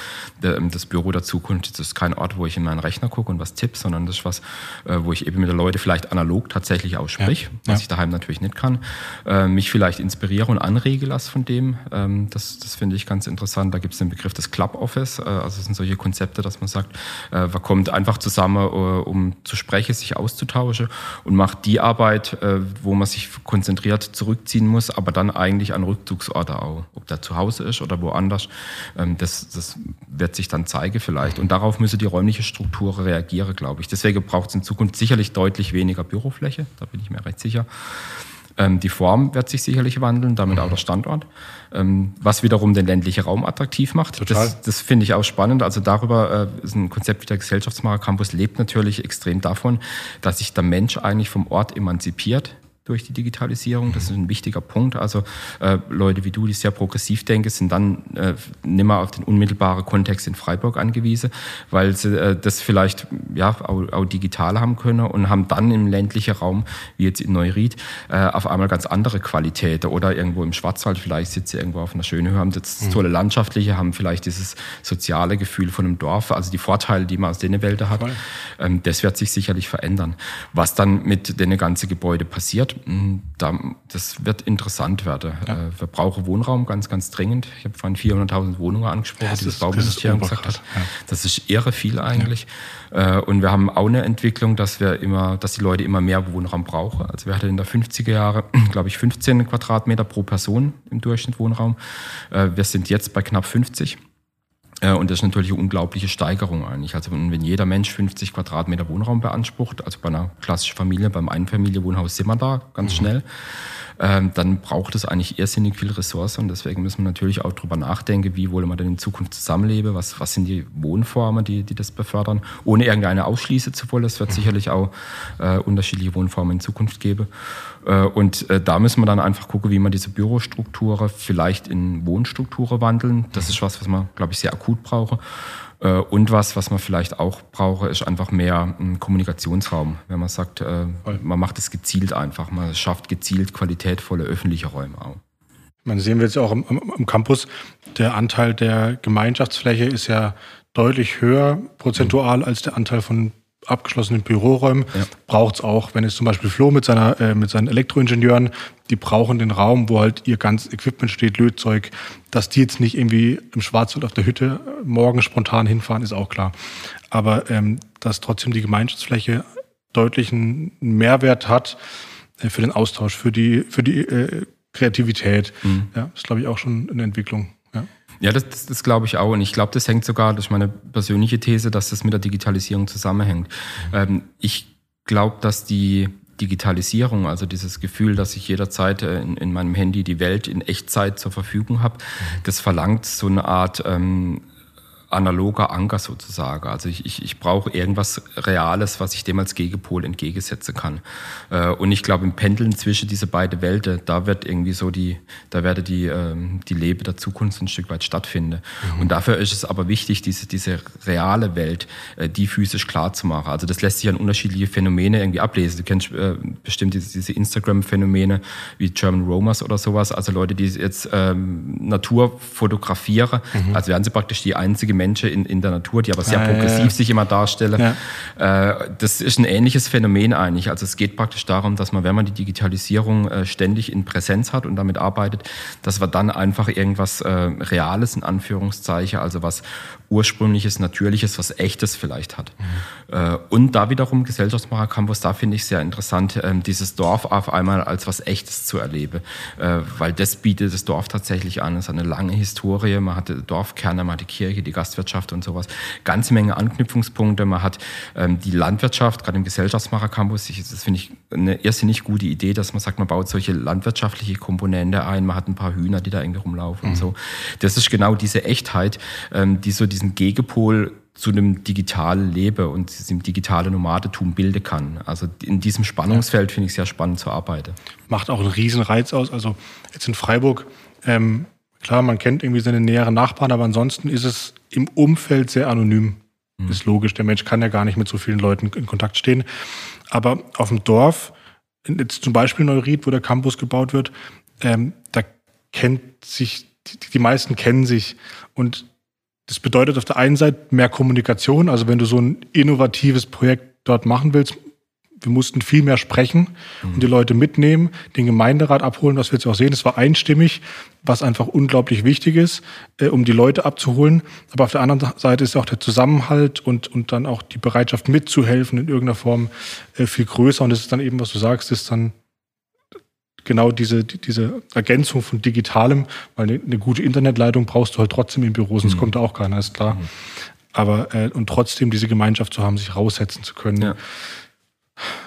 [0.43, 3.33] der, das Büro der Zukunft das ist kein Ort, wo ich in meinen Rechner gucke
[3.33, 4.41] und was tippe, sondern das ist was,
[4.85, 7.49] äh, wo ich eben mit den Leuten vielleicht analog tatsächlich auch sprich, Ja.
[7.67, 7.83] was Ja.
[7.83, 8.79] ich daheim natürlich nicht kann,
[9.27, 11.79] äh, mich vielleicht inspiriere und anrege lasse von dem.
[11.91, 13.56] Ähm, das das finde ich ganz interessant.
[13.65, 15.19] Da gibt es den Begriff des Club Office.
[15.19, 16.95] Äh, also es sind solche Konzepte, dass man sagt,
[17.33, 20.89] äh, man kommt einfach zusammen, äh, um zu sprechen, sich auszutauschen
[21.25, 22.37] und macht die Arbeit,
[22.83, 26.85] wo man sich konzentriert zurückziehen muss, aber dann eigentlich an Rückzugsorte auch.
[26.95, 28.49] Ob der zu Hause ist oder woanders,
[28.97, 29.79] ähm, das, das
[30.09, 31.39] wird sich dann zeigen vielleicht.
[31.39, 33.89] Und darauf müsse die räumliche Struktur reagieren, glaube ich.
[33.89, 37.67] Deswegen braucht es in Zukunft sicherlich deutlich weniger Bürofläche, da bin ich mir recht sicher.
[38.59, 41.27] Ähm, die Form wird sich sicherlich wandeln, damit auch der Standort,
[41.73, 44.17] ähm, was wiederum den ländlichen Raum attraktiv macht.
[44.17, 44.47] Total.
[44.47, 45.63] Das, das finde ich auch spannend.
[45.63, 49.79] Also darüber äh, ist ein Konzept wie der Gesellschaftsmacher Campus lebt natürlich extrem davon,
[50.23, 52.57] dass sich der Mensch eigentlich vom Ort emanzipiert
[52.87, 53.93] durch die Digitalisierung.
[53.93, 54.95] Das ist ein wichtiger Punkt.
[54.95, 55.25] Also
[55.59, 58.35] äh, Leute wie du, die sehr progressiv denken, sind dann äh,
[58.65, 61.31] nimmer auf den unmittelbaren Kontext in Freiburg angewiesen,
[61.71, 65.89] weil sie äh, das vielleicht ja auch, auch digital haben können und haben dann im
[65.89, 66.65] ländlichen Raum,
[66.97, 67.75] wie jetzt in Neuried,
[68.09, 71.93] äh, auf einmal ganz andere Qualitäten oder irgendwo im Schwarzwald vielleicht sitzen sie irgendwo auf
[71.93, 76.31] einer schönen Höhe, haben das tolle landschaftliche, haben vielleicht dieses soziale Gefühl von einem Dorf,
[76.31, 78.01] also die Vorteile, die man aus den Wäldern hat.
[78.61, 80.15] Ähm, das wird sich sicherlich verändern.
[80.53, 83.59] Was dann mit den ganzen Gebäude passiert, mh, da,
[83.93, 85.33] das wird interessant werden.
[85.47, 87.47] Äh, wir brauchen Wohnraum ganz, ganz dringend.
[87.59, 90.63] Ich habe vorhin 400.000 Wohnungen angesprochen, Das die das ist- Bauministerium gesagt hat.
[90.75, 90.83] ja.
[91.07, 92.47] Das ist irre viel eigentlich.
[92.91, 96.33] Äh, Und wir haben auch eine Entwicklung, dass wir immer, dass die Leute immer mehr
[96.33, 97.07] Wohnraum brauchen.
[97.07, 101.39] Also wir hatten in der 50er Jahre, glaube ich, 15 Quadratmeter pro Person im Durchschnitt
[101.39, 101.77] Wohnraum.
[102.31, 103.99] Äh, Wir sind jetzt bei knapp 50.
[104.81, 106.95] Äh, Und das ist natürlich eine unglaubliche Steigerung eigentlich.
[106.95, 111.29] Also wenn wenn jeder Mensch 50 Quadratmeter Wohnraum beansprucht, also bei einer klassischen Familie, beim
[111.29, 113.23] Einfamilienwohnhaus sind wir da ganz schnell,
[113.99, 116.43] ähm, dann braucht es eigentlich irrsinnig viel Ressourcen.
[116.43, 119.95] Und deswegen müssen wir natürlich auch drüber nachdenken, wie wollen wir denn in Zukunft zusammenleben,
[119.95, 124.05] was, was sind die Wohnformen, die, die das befördern, ohne irgendeine ausschließen zu wollen.
[124.05, 124.91] Es wird sicherlich auch
[125.39, 127.29] äh, unterschiedliche Wohnformen in Zukunft geben.
[127.87, 132.05] Äh, und äh, da müssen wir dann einfach gucken, wie man diese Bürostrukturen vielleicht in
[132.07, 133.27] Wohnstrukturen wandeln.
[133.33, 135.19] Das ist was, was man, glaube ich, sehr akut brauche.
[135.81, 139.99] Äh, Und was, was man vielleicht auch brauche, ist einfach mehr ein Kommunikationsraum.
[140.09, 140.87] Wenn man sagt, äh,
[141.23, 145.17] man macht es gezielt einfach, man schafft gezielt qualitätvolle öffentliche Räume auch.
[145.85, 147.47] Man sehen wir jetzt auch am, am Campus,
[147.97, 150.35] der Anteil der Gemeinschaftsfläche ist ja
[150.73, 153.33] deutlich höher prozentual als der Anteil von
[153.67, 154.85] abgeschlossenen Büroräumen.
[154.95, 155.07] Ja.
[155.27, 158.51] Braucht es auch, wenn jetzt zum Beispiel Flo mit, seiner, äh, mit seinen Elektroingenieuren,
[158.91, 161.91] die brauchen den Raum, wo halt ihr ganzes Equipment steht, Lötzeug,
[162.31, 166.13] dass die jetzt nicht irgendwie im Schwarzwald auf der Hütte äh, morgen spontan hinfahren, ist
[166.13, 166.53] auch klar.
[167.11, 169.45] Aber ähm, dass trotzdem die Gemeinschaftsfläche
[169.93, 171.77] deutlichen Mehrwert hat
[172.41, 175.55] äh, für den Austausch, für die, für die äh, Kreativität.
[175.95, 177.56] Ja, ist, glaube ich, auch schon eine Entwicklung.
[178.21, 178.33] Ja.
[178.33, 179.33] Das, das, das glaube ich auch.
[179.33, 182.21] Und ich glaube, das hängt sogar, das ist meine persönliche These, dass das mit der
[182.21, 183.49] Digitalisierung zusammenhängt.
[183.93, 186.09] Ähm, ich glaube, dass die
[186.41, 190.61] Digitalisierung, also dieses Gefühl, dass ich jederzeit äh, in, in meinem Handy die Welt in
[190.61, 191.99] Echtzeit zur Verfügung habe,
[192.45, 194.43] das verlangt so eine Art ähm,
[195.09, 196.69] analoger Anker sozusagen.
[196.69, 201.01] Also ich, ich, ich brauche irgendwas Reales, was ich dem als Gegenpol entgegensetzen kann.
[201.51, 205.17] Äh, und ich glaube, im Pendeln zwischen diese beiden Welten, da wird irgendwie so die,
[205.51, 208.63] da werde die, ähm, die Lebe der Zukunft ein Stück weit stattfinden.
[209.01, 211.87] Und dafür ist es aber wichtig, diese, diese reale Welt,
[212.17, 213.51] äh, die physisch klar zu machen.
[213.51, 215.79] Also das lässt sich an unterschiedliche Phänomene irgendwie ablesen.
[215.79, 216.35] Du kennst äh,
[216.65, 218.41] bestimmt diese, Instagram-Phänomene
[218.79, 220.11] wie German Romers oder sowas.
[220.11, 223.41] Also Leute, die jetzt ähm, Natur fotografieren,
[223.73, 226.47] als wären sie praktisch die einzige Menschen in, in der Natur, die aber sehr Ah,
[226.47, 226.91] ja, progressiv ja.
[226.91, 227.95] sich immer darstellen.
[228.39, 230.71] Äh, das ist ein ähnliches Phänomen eigentlich.
[230.71, 234.53] Also es geht praktisch darum, dass man, wenn man die Digitalisierung äh, ständig in Präsenz
[234.53, 235.43] hat und damit arbeitet,
[235.83, 239.63] dass wir dann einfach irgendwas äh, Reales in Anführungszeichen, also was
[240.09, 242.53] ursprüngliches, natürliches, was echtes vielleicht hat.
[243.09, 247.53] Äh, und da wiederum Gesellschaftsmacher Campus, da finde ich sehr interessant, ähm, dieses Dorf auf
[247.53, 249.21] einmal als was echtes zu erleben,
[249.59, 251.77] äh, weil das bietet das Dorf tatsächlich an.
[251.77, 255.45] Es hat eine lange Historie, man hatte Dorfkerne, man hat die Kirche, die Gastwirtschaft und
[255.45, 255.67] sowas.
[256.05, 257.79] Ganze Menge Anknüpfungspunkte, man hat
[258.15, 262.73] ähm, die Landwirtschaft, gerade im Gesellschaftsmacher Campus, das finde ich eine irrsinnig gute Idee, dass
[262.73, 266.21] man sagt, man baut solche landwirtschaftliche Komponente ein, man hat ein paar Hühner, die da
[266.21, 267.15] irgendwie rumlaufen und so.
[267.59, 268.99] Das ist genau diese Echtheit,
[269.33, 274.99] ähm, die so diesen Gegenpol zu einem digitalen Leben und diesem digitalen Nomadetum bilden kann.
[275.07, 277.73] Also in diesem Spannungsfeld finde ich sehr spannend zu arbeiten.
[278.09, 279.33] Macht auch einen riesen Reiz aus.
[279.33, 279.57] Also
[279.95, 280.67] jetzt in Freiburg,
[281.07, 281.47] ähm,
[281.81, 286.17] klar, man kennt irgendwie seine näheren Nachbarn, aber ansonsten ist es im Umfeld sehr anonym.
[286.71, 289.45] Ist logisch, der Mensch kann ja gar nicht mit so vielen Leuten in Kontakt stehen.
[290.09, 291.33] Aber auf dem Dorf,
[291.87, 294.11] jetzt zum Beispiel Neuried, wo der Campus gebaut wird,
[294.63, 295.23] ähm, da
[295.73, 298.17] kennt sich, die, die meisten kennen sich.
[298.55, 298.87] Und
[299.47, 301.69] das bedeutet auf der einen Seite mehr Kommunikation.
[301.69, 304.57] Also wenn du so ein innovatives Projekt dort machen willst,
[305.21, 306.49] wir mussten viel mehr sprechen
[306.83, 309.73] und die Leute mitnehmen, den Gemeinderat abholen, was wir jetzt auch sehen.
[309.73, 310.61] Es war einstimmig,
[311.03, 312.63] was einfach unglaublich wichtig ist,
[313.01, 314.23] äh, um die Leute abzuholen.
[314.53, 318.09] Aber auf der anderen Seite ist auch der Zusammenhalt und, und dann auch die Bereitschaft
[318.09, 319.49] mitzuhelfen in irgendeiner Form
[319.97, 320.65] äh, viel größer.
[320.65, 322.13] Und das ist dann eben, was du sagst, ist dann
[323.45, 328.43] genau diese, diese Ergänzung von Digitalem, weil eine, eine gute Internetleitung brauchst du halt trotzdem
[328.43, 328.99] im Büro, sonst mhm.
[328.99, 329.95] kommt da auch keiner, ist klar.
[329.95, 330.09] Mhm.
[330.73, 333.81] Aber äh, und trotzdem diese Gemeinschaft zu haben, sich raussetzen zu können.
[333.81, 333.95] Ja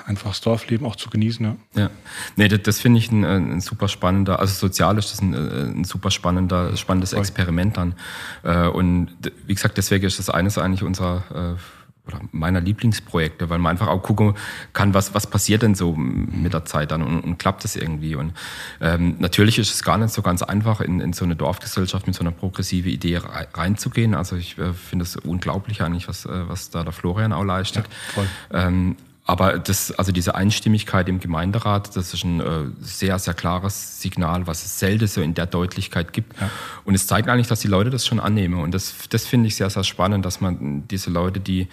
[0.05, 1.45] einfach das Dorfleben auch zu genießen.
[1.45, 1.89] Ja, ja.
[2.36, 5.84] nee, das, das finde ich ein, ein, super spannender, also sozial ist das ein, ein
[5.84, 7.13] super spannender, spannendes.
[7.13, 7.93] Experiment dann.
[8.43, 9.09] Äh, und
[9.45, 11.61] wie gesagt, deswegen ist das eines eigentlich unserer äh,
[12.09, 14.34] oder meiner Lieblingsprojekte, weil man einfach auch gucken
[14.74, 18.15] kann, was, was passiert denn so mit der Zeit dann und, und klappt das irgendwie.
[18.15, 18.34] Und
[18.82, 22.15] ähm, natürlich ist es gar nicht so ganz einfach, in, in so eine Dorfgesellschaft mit
[22.15, 23.22] so einer progressive Idee
[23.53, 24.15] reinzugehen.
[24.15, 27.86] Also ich äh, finde es unglaublich eigentlich, was, äh, was da der Florian auch leistet.
[28.15, 28.95] Ja, ähm,
[29.30, 34.47] aber das, also diese Einstimmigkeit im Gemeinderat, das ist ein äh, sehr, sehr klares Signal,
[34.47, 36.34] was es selten so in der Deutlichkeit gibt.
[36.41, 36.49] Ja.
[36.84, 38.59] Und es zeigt eigentlich, dass die Leute das schon annehmen.
[38.59, 41.67] Und das, das finde ich sehr, sehr spannend, dass man diese Leute, die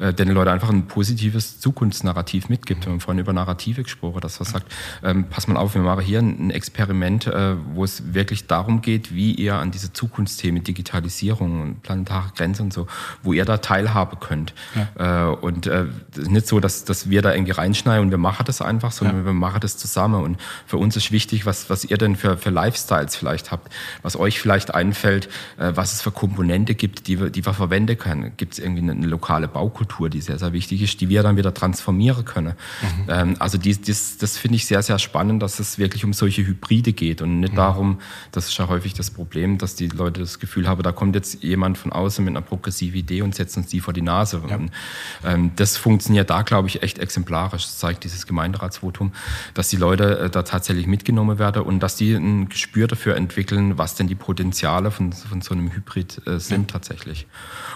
[0.00, 2.86] äh, den Leuten einfach ein positives Zukunftsnarrativ mitgibt.
[2.86, 4.72] Wir haben vorhin über Narrative gesprochen, dass man sagt,
[5.04, 9.14] ähm, pass mal auf, wir machen hier ein Experiment, äh, wo es wirklich darum geht,
[9.14, 12.88] wie ihr an diese Zukunftsthemen, Digitalisierung und planetare Grenzen und so,
[13.22, 14.54] wo ihr da teilhaben könnt.
[14.74, 15.30] Ja.
[15.30, 15.84] Äh, und äh,
[16.16, 19.18] nicht so, dass, dass dass wir da irgendwie reinschneiden und wir machen das einfach, sondern
[19.18, 19.24] ja.
[19.26, 20.22] wir machen das zusammen.
[20.22, 23.72] Und für uns ist wichtig, was, was ihr denn für, für Lifestyles vielleicht habt,
[24.02, 25.28] was euch vielleicht einfällt,
[25.58, 28.32] äh, was es für Komponente gibt, die wir, die wir verwenden können.
[28.36, 31.36] Gibt es irgendwie eine, eine, lokale Baukultur, die sehr, sehr wichtig ist, die wir dann
[31.36, 32.54] wieder transformieren können.
[32.80, 33.04] Mhm.
[33.08, 36.46] Ähm, also dies, dies, das finde ich sehr, sehr spannend, dass es wirklich um solche
[36.46, 37.56] Hybride geht und nicht mhm.
[37.56, 37.98] darum,
[38.32, 41.42] das ist ja häufig das Problem, dass die Leute das Gefühl haben, da kommt jetzt
[41.42, 44.42] jemand von außen mit einer progressiven Idee und setzt uns die vor die Nase.
[44.48, 44.56] Ja.
[44.56, 44.70] Und,
[45.24, 47.64] ähm, das funktioniert da, glaube ich, echt exemplarisch.
[47.64, 49.12] Das zeigt dieses Gemeinderatsvotum,
[49.54, 53.76] dass die Leute äh, da tatsächlich mitgenommen werden und dass die ein Gespür dafür entwickeln,
[53.76, 57.26] was denn die Potenziale von, von so einem Hybrid äh, sind tatsächlich.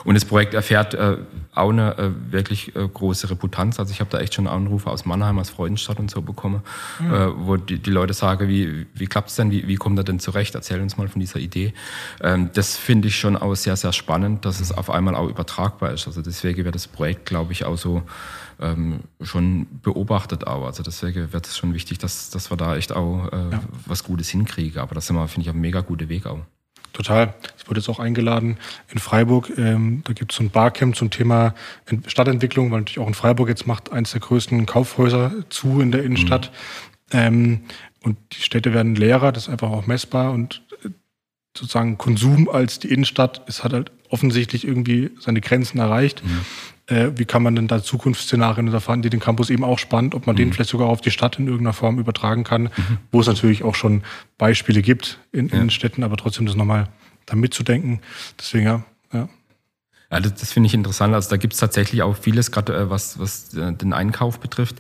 [0.05, 1.19] Und das Projekt erfährt äh,
[1.55, 3.79] auch eine wirklich große Reputanz.
[3.79, 6.63] Also ich habe da echt schon Anrufe aus Mannheim, aus Freudenstadt und so bekommen,
[6.99, 7.35] mhm.
[7.39, 10.21] wo die, die, Leute sagen, wie, wie klappt es denn, wie, wie kommt er denn
[10.21, 10.55] zurecht?
[10.55, 11.75] Erzähl uns mal von dieser Idee.
[12.23, 15.93] Ähm, das finde ich schon auch sehr, sehr spannend, dass es auf einmal auch übertragbar
[15.93, 16.07] ist.
[16.07, 18.03] Also deswegen wird das Projekt, glaube ich, auch so
[18.61, 20.67] ähm, schon beobachtet auch.
[20.67, 23.61] Also deswegen wird es schon wichtig, dass, dass wir da echt auch äh, ja.
[23.87, 24.81] was Gutes hinkriegen.
[24.81, 26.41] Aber das sind wir, finde ich, ein mega guter Weg auch.
[26.93, 27.35] Total.
[27.57, 28.59] Ich wurde jetzt auch eingeladen
[28.93, 29.51] in Freiburg.
[29.57, 31.55] Ähm, da gibt es so ein Barcamp zum Thema
[32.07, 36.03] Stadtentwicklung, weil natürlich auch in Freiburg jetzt macht eins der größten Kaufhäuser zu in der
[36.03, 36.51] Innenstadt.
[37.13, 37.19] Mhm.
[37.19, 37.61] Ähm,
[38.03, 40.33] und die Städte werden leerer, das ist einfach auch messbar.
[40.33, 40.89] Und äh,
[41.57, 46.25] sozusagen Konsum als die Innenstadt ist hat halt offensichtlich irgendwie seine Grenzen erreicht.
[46.25, 46.41] Mhm
[46.91, 50.26] äh, wie kann man denn da Zukunftsszenarien erfahren, die den Campus eben auch spannend, ob
[50.26, 50.38] man mhm.
[50.38, 52.99] den vielleicht sogar auf die Stadt in irgendeiner Form übertragen kann, mhm.
[53.12, 54.03] wo es natürlich auch schon
[54.38, 55.61] Beispiele gibt in, ja.
[55.61, 56.88] in Städten, aber trotzdem das nochmal
[57.26, 58.01] da mitzudenken.
[58.38, 59.28] Deswegen ja, ja.
[60.11, 61.14] Ja, das, das finde ich interessant.
[61.14, 64.76] Also da gibt es tatsächlich auch vieles, gerade äh, was, was äh, den Einkauf betrifft.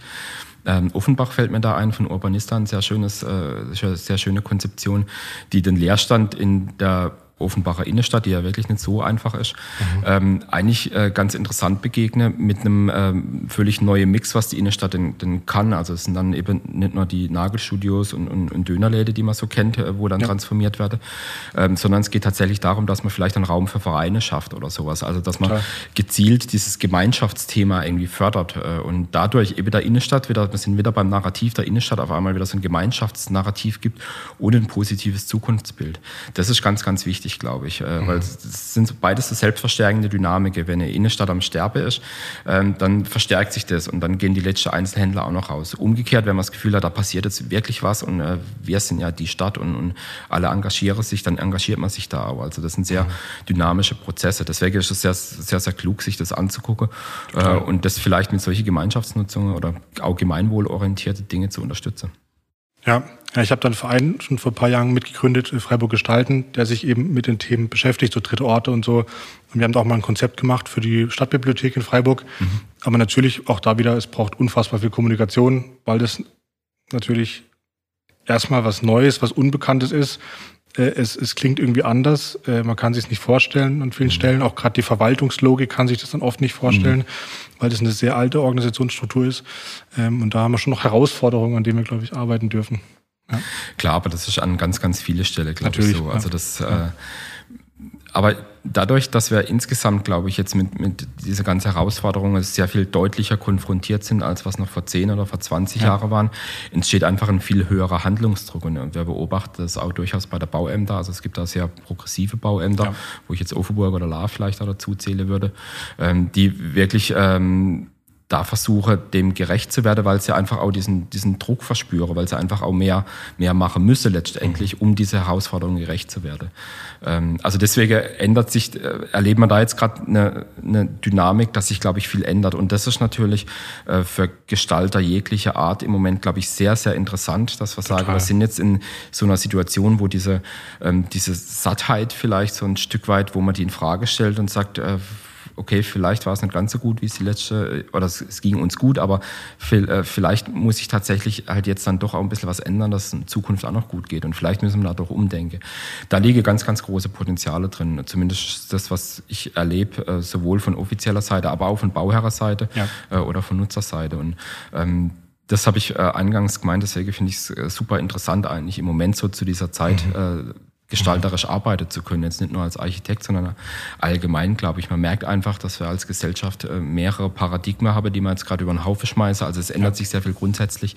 [0.66, 5.06] Ähm, Offenbach fällt mir da ein von Urbanista, ein sehr schönes, äh, sehr schöne Konzeption,
[5.52, 10.04] die den Leerstand in der Offenbacher Innenstadt, die ja wirklich nicht so einfach ist, mhm.
[10.06, 14.94] ähm, eigentlich äh, ganz interessant begegne mit einem ähm, völlig neuen Mix, was die Innenstadt
[14.94, 15.72] denn, denn kann.
[15.72, 19.34] Also es sind dann eben nicht nur die Nagelstudios und, und, und Dönerläde, die man
[19.34, 20.26] so kennt, äh, wo dann ja.
[20.26, 21.00] transformiert werden,
[21.56, 24.70] ähm, sondern es geht tatsächlich darum, dass man vielleicht einen Raum für Vereine schafft oder
[24.70, 25.02] sowas.
[25.02, 25.64] Also dass man Total.
[25.94, 30.92] gezielt dieses Gemeinschaftsthema irgendwie fördert äh, und dadurch eben der Innenstadt wieder, wir sind wieder
[30.92, 34.00] beim Narrativ der Innenstadt auf einmal wieder so ein Gemeinschaftsnarrativ gibt
[34.38, 36.00] und ein positives Zukunftsbild.
[36.34, 38.06] Das ist ganz, ganz wichtig wichtig, glaube ich, äh, mhm.
[38.06, 40.66] weil es sind beides so selbstverstärkende Dynamiken.
[40.66, 42.00] Wenn eine Innenstadt am Sterbe ist,
[42.46, 45.74] ähm, dann verstärkt sich das und dann gehen die letzten Einzelhändler auch noch raus.
[45.74, 49.00] Umgekehrt, wenn man das Gefühl hat, da passiert jetzt wirklich was und äh, wir sind
[49.00, 49.94] ja die Stadt und, und
[50.28, 52.42] alle engagieren sich, dann engagiert man sich da auch.
[52.42, 53.08] Also das sind sehr mhm.
[53.48, 54.44] dynamische Prozesse.
[54.44, 56.88] Deswegen ist es sehr, sehr, sehr klug, sich das anzugucken
[57.34, 62.10] äh, und das vielleicht mit solchen Gemeinschaftsnutzungen oder auch gemeinwohlorientierte Dinge zu unterstützen.
[62.86, 63.04] Ja,
[63.40, 66.66] ich habe dann einen Verein schon vor ein paar Jahren mitgegründet, äh, Freiburg Gestalten, der
[66.66, 68.98] sich eben mit den Themen beschäftigt, so dritte Orte und so.
[68.98, 72.24] Und wir haben da auch mal ein Konzept gemacht für die Stadtbibliothek in Freiburg.
[72.40, 72.60] Mhm.
[72.82, 76.22] Aber natürlich auch da wieder, es braucht unfassbar viel Kommunikation, weil das
[76.92, 77.44] natürlich
[78.26, 80.18] erstmal was Neues, was Unbekanntes ist.
[80.76, 82.38] Äh, es, es klingt irgendwie anders.
[82.46, 84.12] Äh, man kann sich es nicht vorstellen an vielen mhm.
[84.12, 84.42] Stellen.
[84.42, 87.04] Auch gerade die Verwaltungslogik kann sich das dann oft nicht vorstellen, mhm.
[87.58, 89.44] weil das eine sehr alte Organisationsstruktur ist.
[89.98, 92.80] Ähm, und da haben wir schon noch Herausforderungen, an denen wir, glaube ich, arbeiten dürfen.
[93.30, 93.40] Ja.
[93.78, 96.10] Klar, aber das ist an ganz, ganz viele Stellen, glaube ich, so.
[96.10, 96.86] Also das, ja.
[96.86, 96.90] äh,
[98.12, 102.86] aber dadurch, dass wir insgesamt, glaube ich, jetzt mit, mit dieser ganzen Herausforderung sehr viel
[102.86, 105.88] deutlicher konfrontiert sind, als was noch vor 10 oder vor 20 ja.
[105.88, 106.30] Jahren waren,
[106.72, 108.64] entsteht einfach ein viel höherer Handlungsdruck.
[108.64, 110.96] Und wir beobachten das auch durchaus bei der Bauämter.
[110.96, 112.94] Also es gibt da sehr progressive Bauämter, ja.
[113.26, 115.52] wo ich jetzt Offenburg oder La vielleicht dazu zähle würde,
[115.98, 117.88] ähm, die wirklich ähm,
[118.30, 122.28] da versuche, dem gerecht zu werden, weil sie einfach auch diesen, diesen Druck verspüre, weil
[122.28, 123.04] sie einfach auch mehr,
[123.38, 126.52] mehr machen müsse letztendlich, um diese Herausforderung gerecht zu werden.
[127.04, 131.66] Ähm, also deswegen ändert sich, äh, erleben wir da jetzt gerade eine, eine Dynamik, dass
[131.68, 132.54] sich, glaube ich, viel ändert.
[132.54, 133.46] Und das ist natürlich
[133.86, 137.98] äh, für Gestalter jeglicher Art im Moment, glaube ich, sehr, sehr interessant, dass wir Total.
[137.98, 138.78] sagen, wir sind jetzt in
[139.10, 140.40] so einer Situation, wo diese,
[140.80, 144.48] ähm, diese Sattheit vielleicht so ein Stück weit, wo man die in Frage stellt und
[144.48, 144.98] sagt, äh,
[145.60, 148.40] okay, vielleicht war es nicht ganz so gut wie es die letzte, oder es, es
[148.40, 149.20] ging uns gut, aber
[149.70, 153.08] äh, vielleicht muss ich tatsächlich halt jetzt dann doch auch ein bisschen was ändern, dass
[153.08, 154.24] es in Zukunft auch noch gut geht.
[154.24, 155.60] Und vielleicht müssen wir da doch umdenken.
[156.08, 158.00] Da liegen ganz, ganz große Potenziale drin.
[158.06, 162.88] Zumindest das, was ich erlebe, äh, sowohl von offizieller Seite, aber auch von Bauherrerseite ja.
[163.10, 164.16] Äh, oder von Nutzerseite.
[164.16, 164.36] Und
[164.72, 165.10] ähm,
[165.46, 169.16] das habe ich äh, eingangs gemeint, deswegen finde ich es super interessant eigentlich im Moment
[169.16, 170.04] so zu dieser Zeit.
[170.06, 170.48] Mhm.
[170.50, 172.24] Äh, gestalterisch arbeiten zu können.
[172.24, 173.56] Jetzt nicht nur als Architekt, sondern
[173.98, 174.90] allgemein, glaube ich.
[174.90, 178.64] Man merkt einfach, dass wir als Gesellschaft äh, mehrere Paradigmen haben, die man jetzt gerade
[178.64, 179.46] über den Haufen schmeißen.
[179.46, 179.98] Also es ändert ja.
[179.98, 180.96] sich sehr viel grundsätzlich.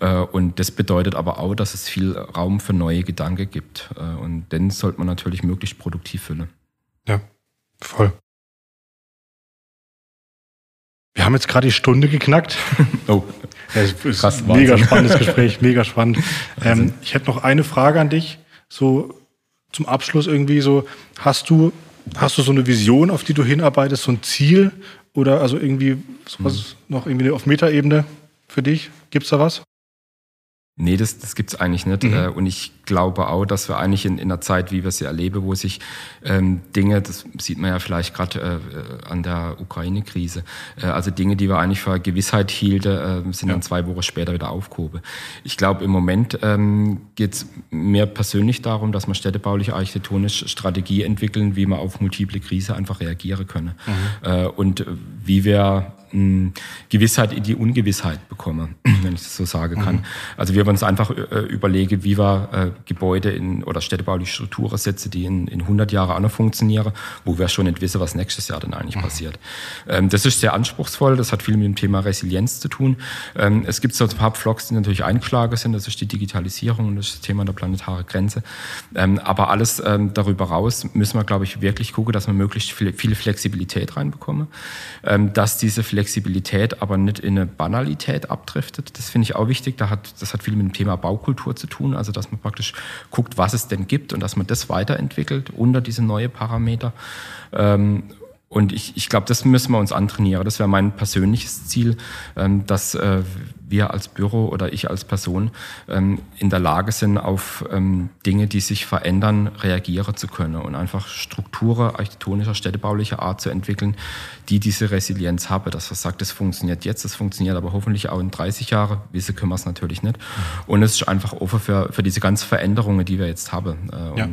[0.00, 3.90] Äh, und das bedeutet aber auch, dass es viel Raum für neue Gedanken gibt.
[3.96, 6.50] Äh, und den sollte man natürlich möglichst produktiv füllen.
[7.08, 7.20] Ja,
[7.80, 8.12] voll.
[11.14, 12.56] Wir haben jetzt gerade die Stunde geknackt.
[13.08, 13.24] Oh,
[13.74, 16.18] ja, ist Krass, mega spannendes Gespräch, mega spannend.
[16.64, 18.38] Ähm, ich hätte noch eine Frage an dich
[18.72, 19.14] so
[19.70, 20.86] zum Abschluss irgendwie so,
[21.18, 21.72] hast du,
[22.16, 24.72] hast du so eine Vision, auf die du hinarbeitest, so ein Ziel
[25.12, 26.94] oder also irgendwie sowas mhm.
[26.94, 28.04] noch irgendwie auf Metaebene
[28.48, 28.90] für dich?
[29.10, 29.62] Gibt es da was?
[30.76, 32.02] Nee, das, das gibt es eigentlich nicht.
[32.02, 32.14] Mhm.
[32.14, 35.04] Äh, und ich glaube auch, dass wir eigentlich in, in einer Zeit, wie wir sie
[35.04, 35.80] erleben, wo sich
[36.24, 38.60] ähm, Dinge, das sieht man ja vielleicht gerade
[39.04, 40.44] äh, an der Ukraine-Krise,
[40.80, 43.54] äh, also Dinge, die wir eigentlich für Gewissheit hielten, äh, sind ja.
[43.54, 45.02] dann zwei Wochen später wieder aufgehoben.
[45.44, 51.02] Ich glaube, im Moment ähm, geht es mir persönlich darum, dass wir städtebauliche architektonische Strategie
[51.02, 53.74] entwickeln, wie wir auf multiple Krise einfach reagieren können.
[53.86, 54.26] Mhm.
[54.26, 54.86] Äh, und
[55.22, 55.92] wie wir
[56.88, 59.96] Gewissheit in die Ungewissheit bekomme, wenn ich das so sagen kann.
[59.96, 60.04] Mhm.
[60.36, 65.10] Also wir uns einfach äh, überlegen, wie wir äh, Gebäude in, oder städtebauliche Strukturen setzen,
[65.10, 66.92] die in, in 100 Jahren auch noch funktionieren,
[67.24, 69.02] wo wir schon nicht wissen, was nächstes Jahr dann eigentlich mhm.
[69.02, 69.38] passiert.
[69.88, 72.96] Ähm, das ist sehr anspruchsvoll, das hat viel mit dem Thema Resilienz zu tun.
[73.36, 76.88] Ähm, es gibt so ein paar Vlogs, die natürlich eingeschlagen sind, das ist die Digitalisierung
[76.88, 78.42] und das, das Thema der planetaren Grenze.
[78.94, 82.72] Ähm, aber alles ähm, darüber raus müssen wir, glaube ich, wirklich gucken, dass wir möglichst
[82.72, 84.48] viel, viele Flexibilität reinbekommen,
[85.04, 88.98] ähm, dass diese Flexibilität Flexibilität aber nicht in eine Banalität abdriftet.
[88.98, 89.78] Das finde ich auch wichtig.
[89.78, 91.94] Da hat, das hat viel mit dem Thema Baukultur zu tun.
[91.94, 92.72] Also, dass man praktisch
[93.12, 96.92] guckt, was es denn gibt und dass man das weiterentwickelt unter diese neue Parameter.
[97.52, 98.02] Ähm,
[98.48, 100.44] und ich, ich glaube, das müssen wir uns antrainieren.
[100.44, 101.96] Das wäre mein persönliches Ziel,
[102.36, 103.22] ähm, dass äh,
[103.72, 105.50] wir als Büro oder ich als Person
[105.88, 110.76] ähm, in der Lage sind, auf ähm, Dinge, die sich verändern, reagieren zu können und
[110.76, 113.96] einfach Strukturen architektonischer, städtebaulicher Art zu entwickeln,
[114.48, 115.70] die diese Resilienz haben.
[115.72, 118.98] Dass man sagt, das funktioniert jetzt, das funktioniert aber hoffentlich auch in 30 Jahren.
[119.10, 120.18] Wissen können wir es natürlich nicht.
[120.68, 123.90] Und es ist einfach offen für, für diese ganzen Veränderungen, die wir jetzt haben.
[123.92, 124.28] Äh, ja.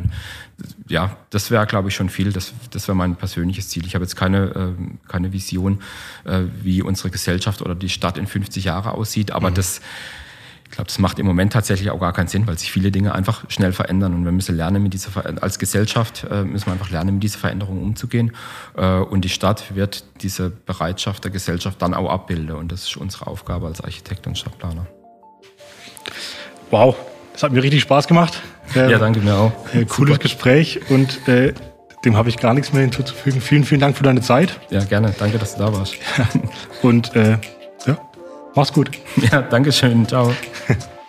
[0.88, 1.16] Ja.
[1.30, 2.32] das wäre, glaube ich, schon viel.
[2.32, 3.86] Das, das wäre mein persönliches Ziel.
[3.86, 5.80] Ich habe jetzt keine, äh, keine Vision,
[6.24, 9.54] äh, wie unsere Gesellschaft oder die Stadt in 50 Jahren aussieht aber mhm.
[9.54, 9.80] das,
[10.64, 13.14] ich glaube, das macht im Moment tatsächlich auch gar keinen Sinn, weil sich viele Dinge
[13.14, 16.90] einfach schnell verändern und wir müssen lernen, mit dieser als Gesellschaft äh, müssen wir einfach
[16.90, 18.32] lernen, mit dieser Veränderung umzugehen.
[18.76, 22.96] Äh, und die Stadt wird diese Bereitschaft der Gesellschaft dann auch abbilden und das ist
[22.96, 24.86] unsere Aufgabe als Architekt und Stadtplaner.
[26.70, 26.96] Wow,
[27.40, 28.42] das hat mir richtig Spaß gemacht.
[28.74, 29.52] ja, danke mir auch.
[29.72, 30.18] Äh, cooles Super.
[30.18, 31.54] Gespräch und äh,
[32.04, 33.40] dem habe ich gar nichts mehr hinzuzufügen.
[33.40, 34.60] Vielen, vielen Dank für deine Zeit.
[34.68, 35.14] Ja, gerne.
[35.18, 35.94] Danke, dass du da warst.
[36.82, 37.38] und äh,
[37.86, 37.98] ja,
[38.54, 38.90] Mach's gut.
[39.32, 40.06] Ja, danke schön.
[40.06, 40.34] Ciao.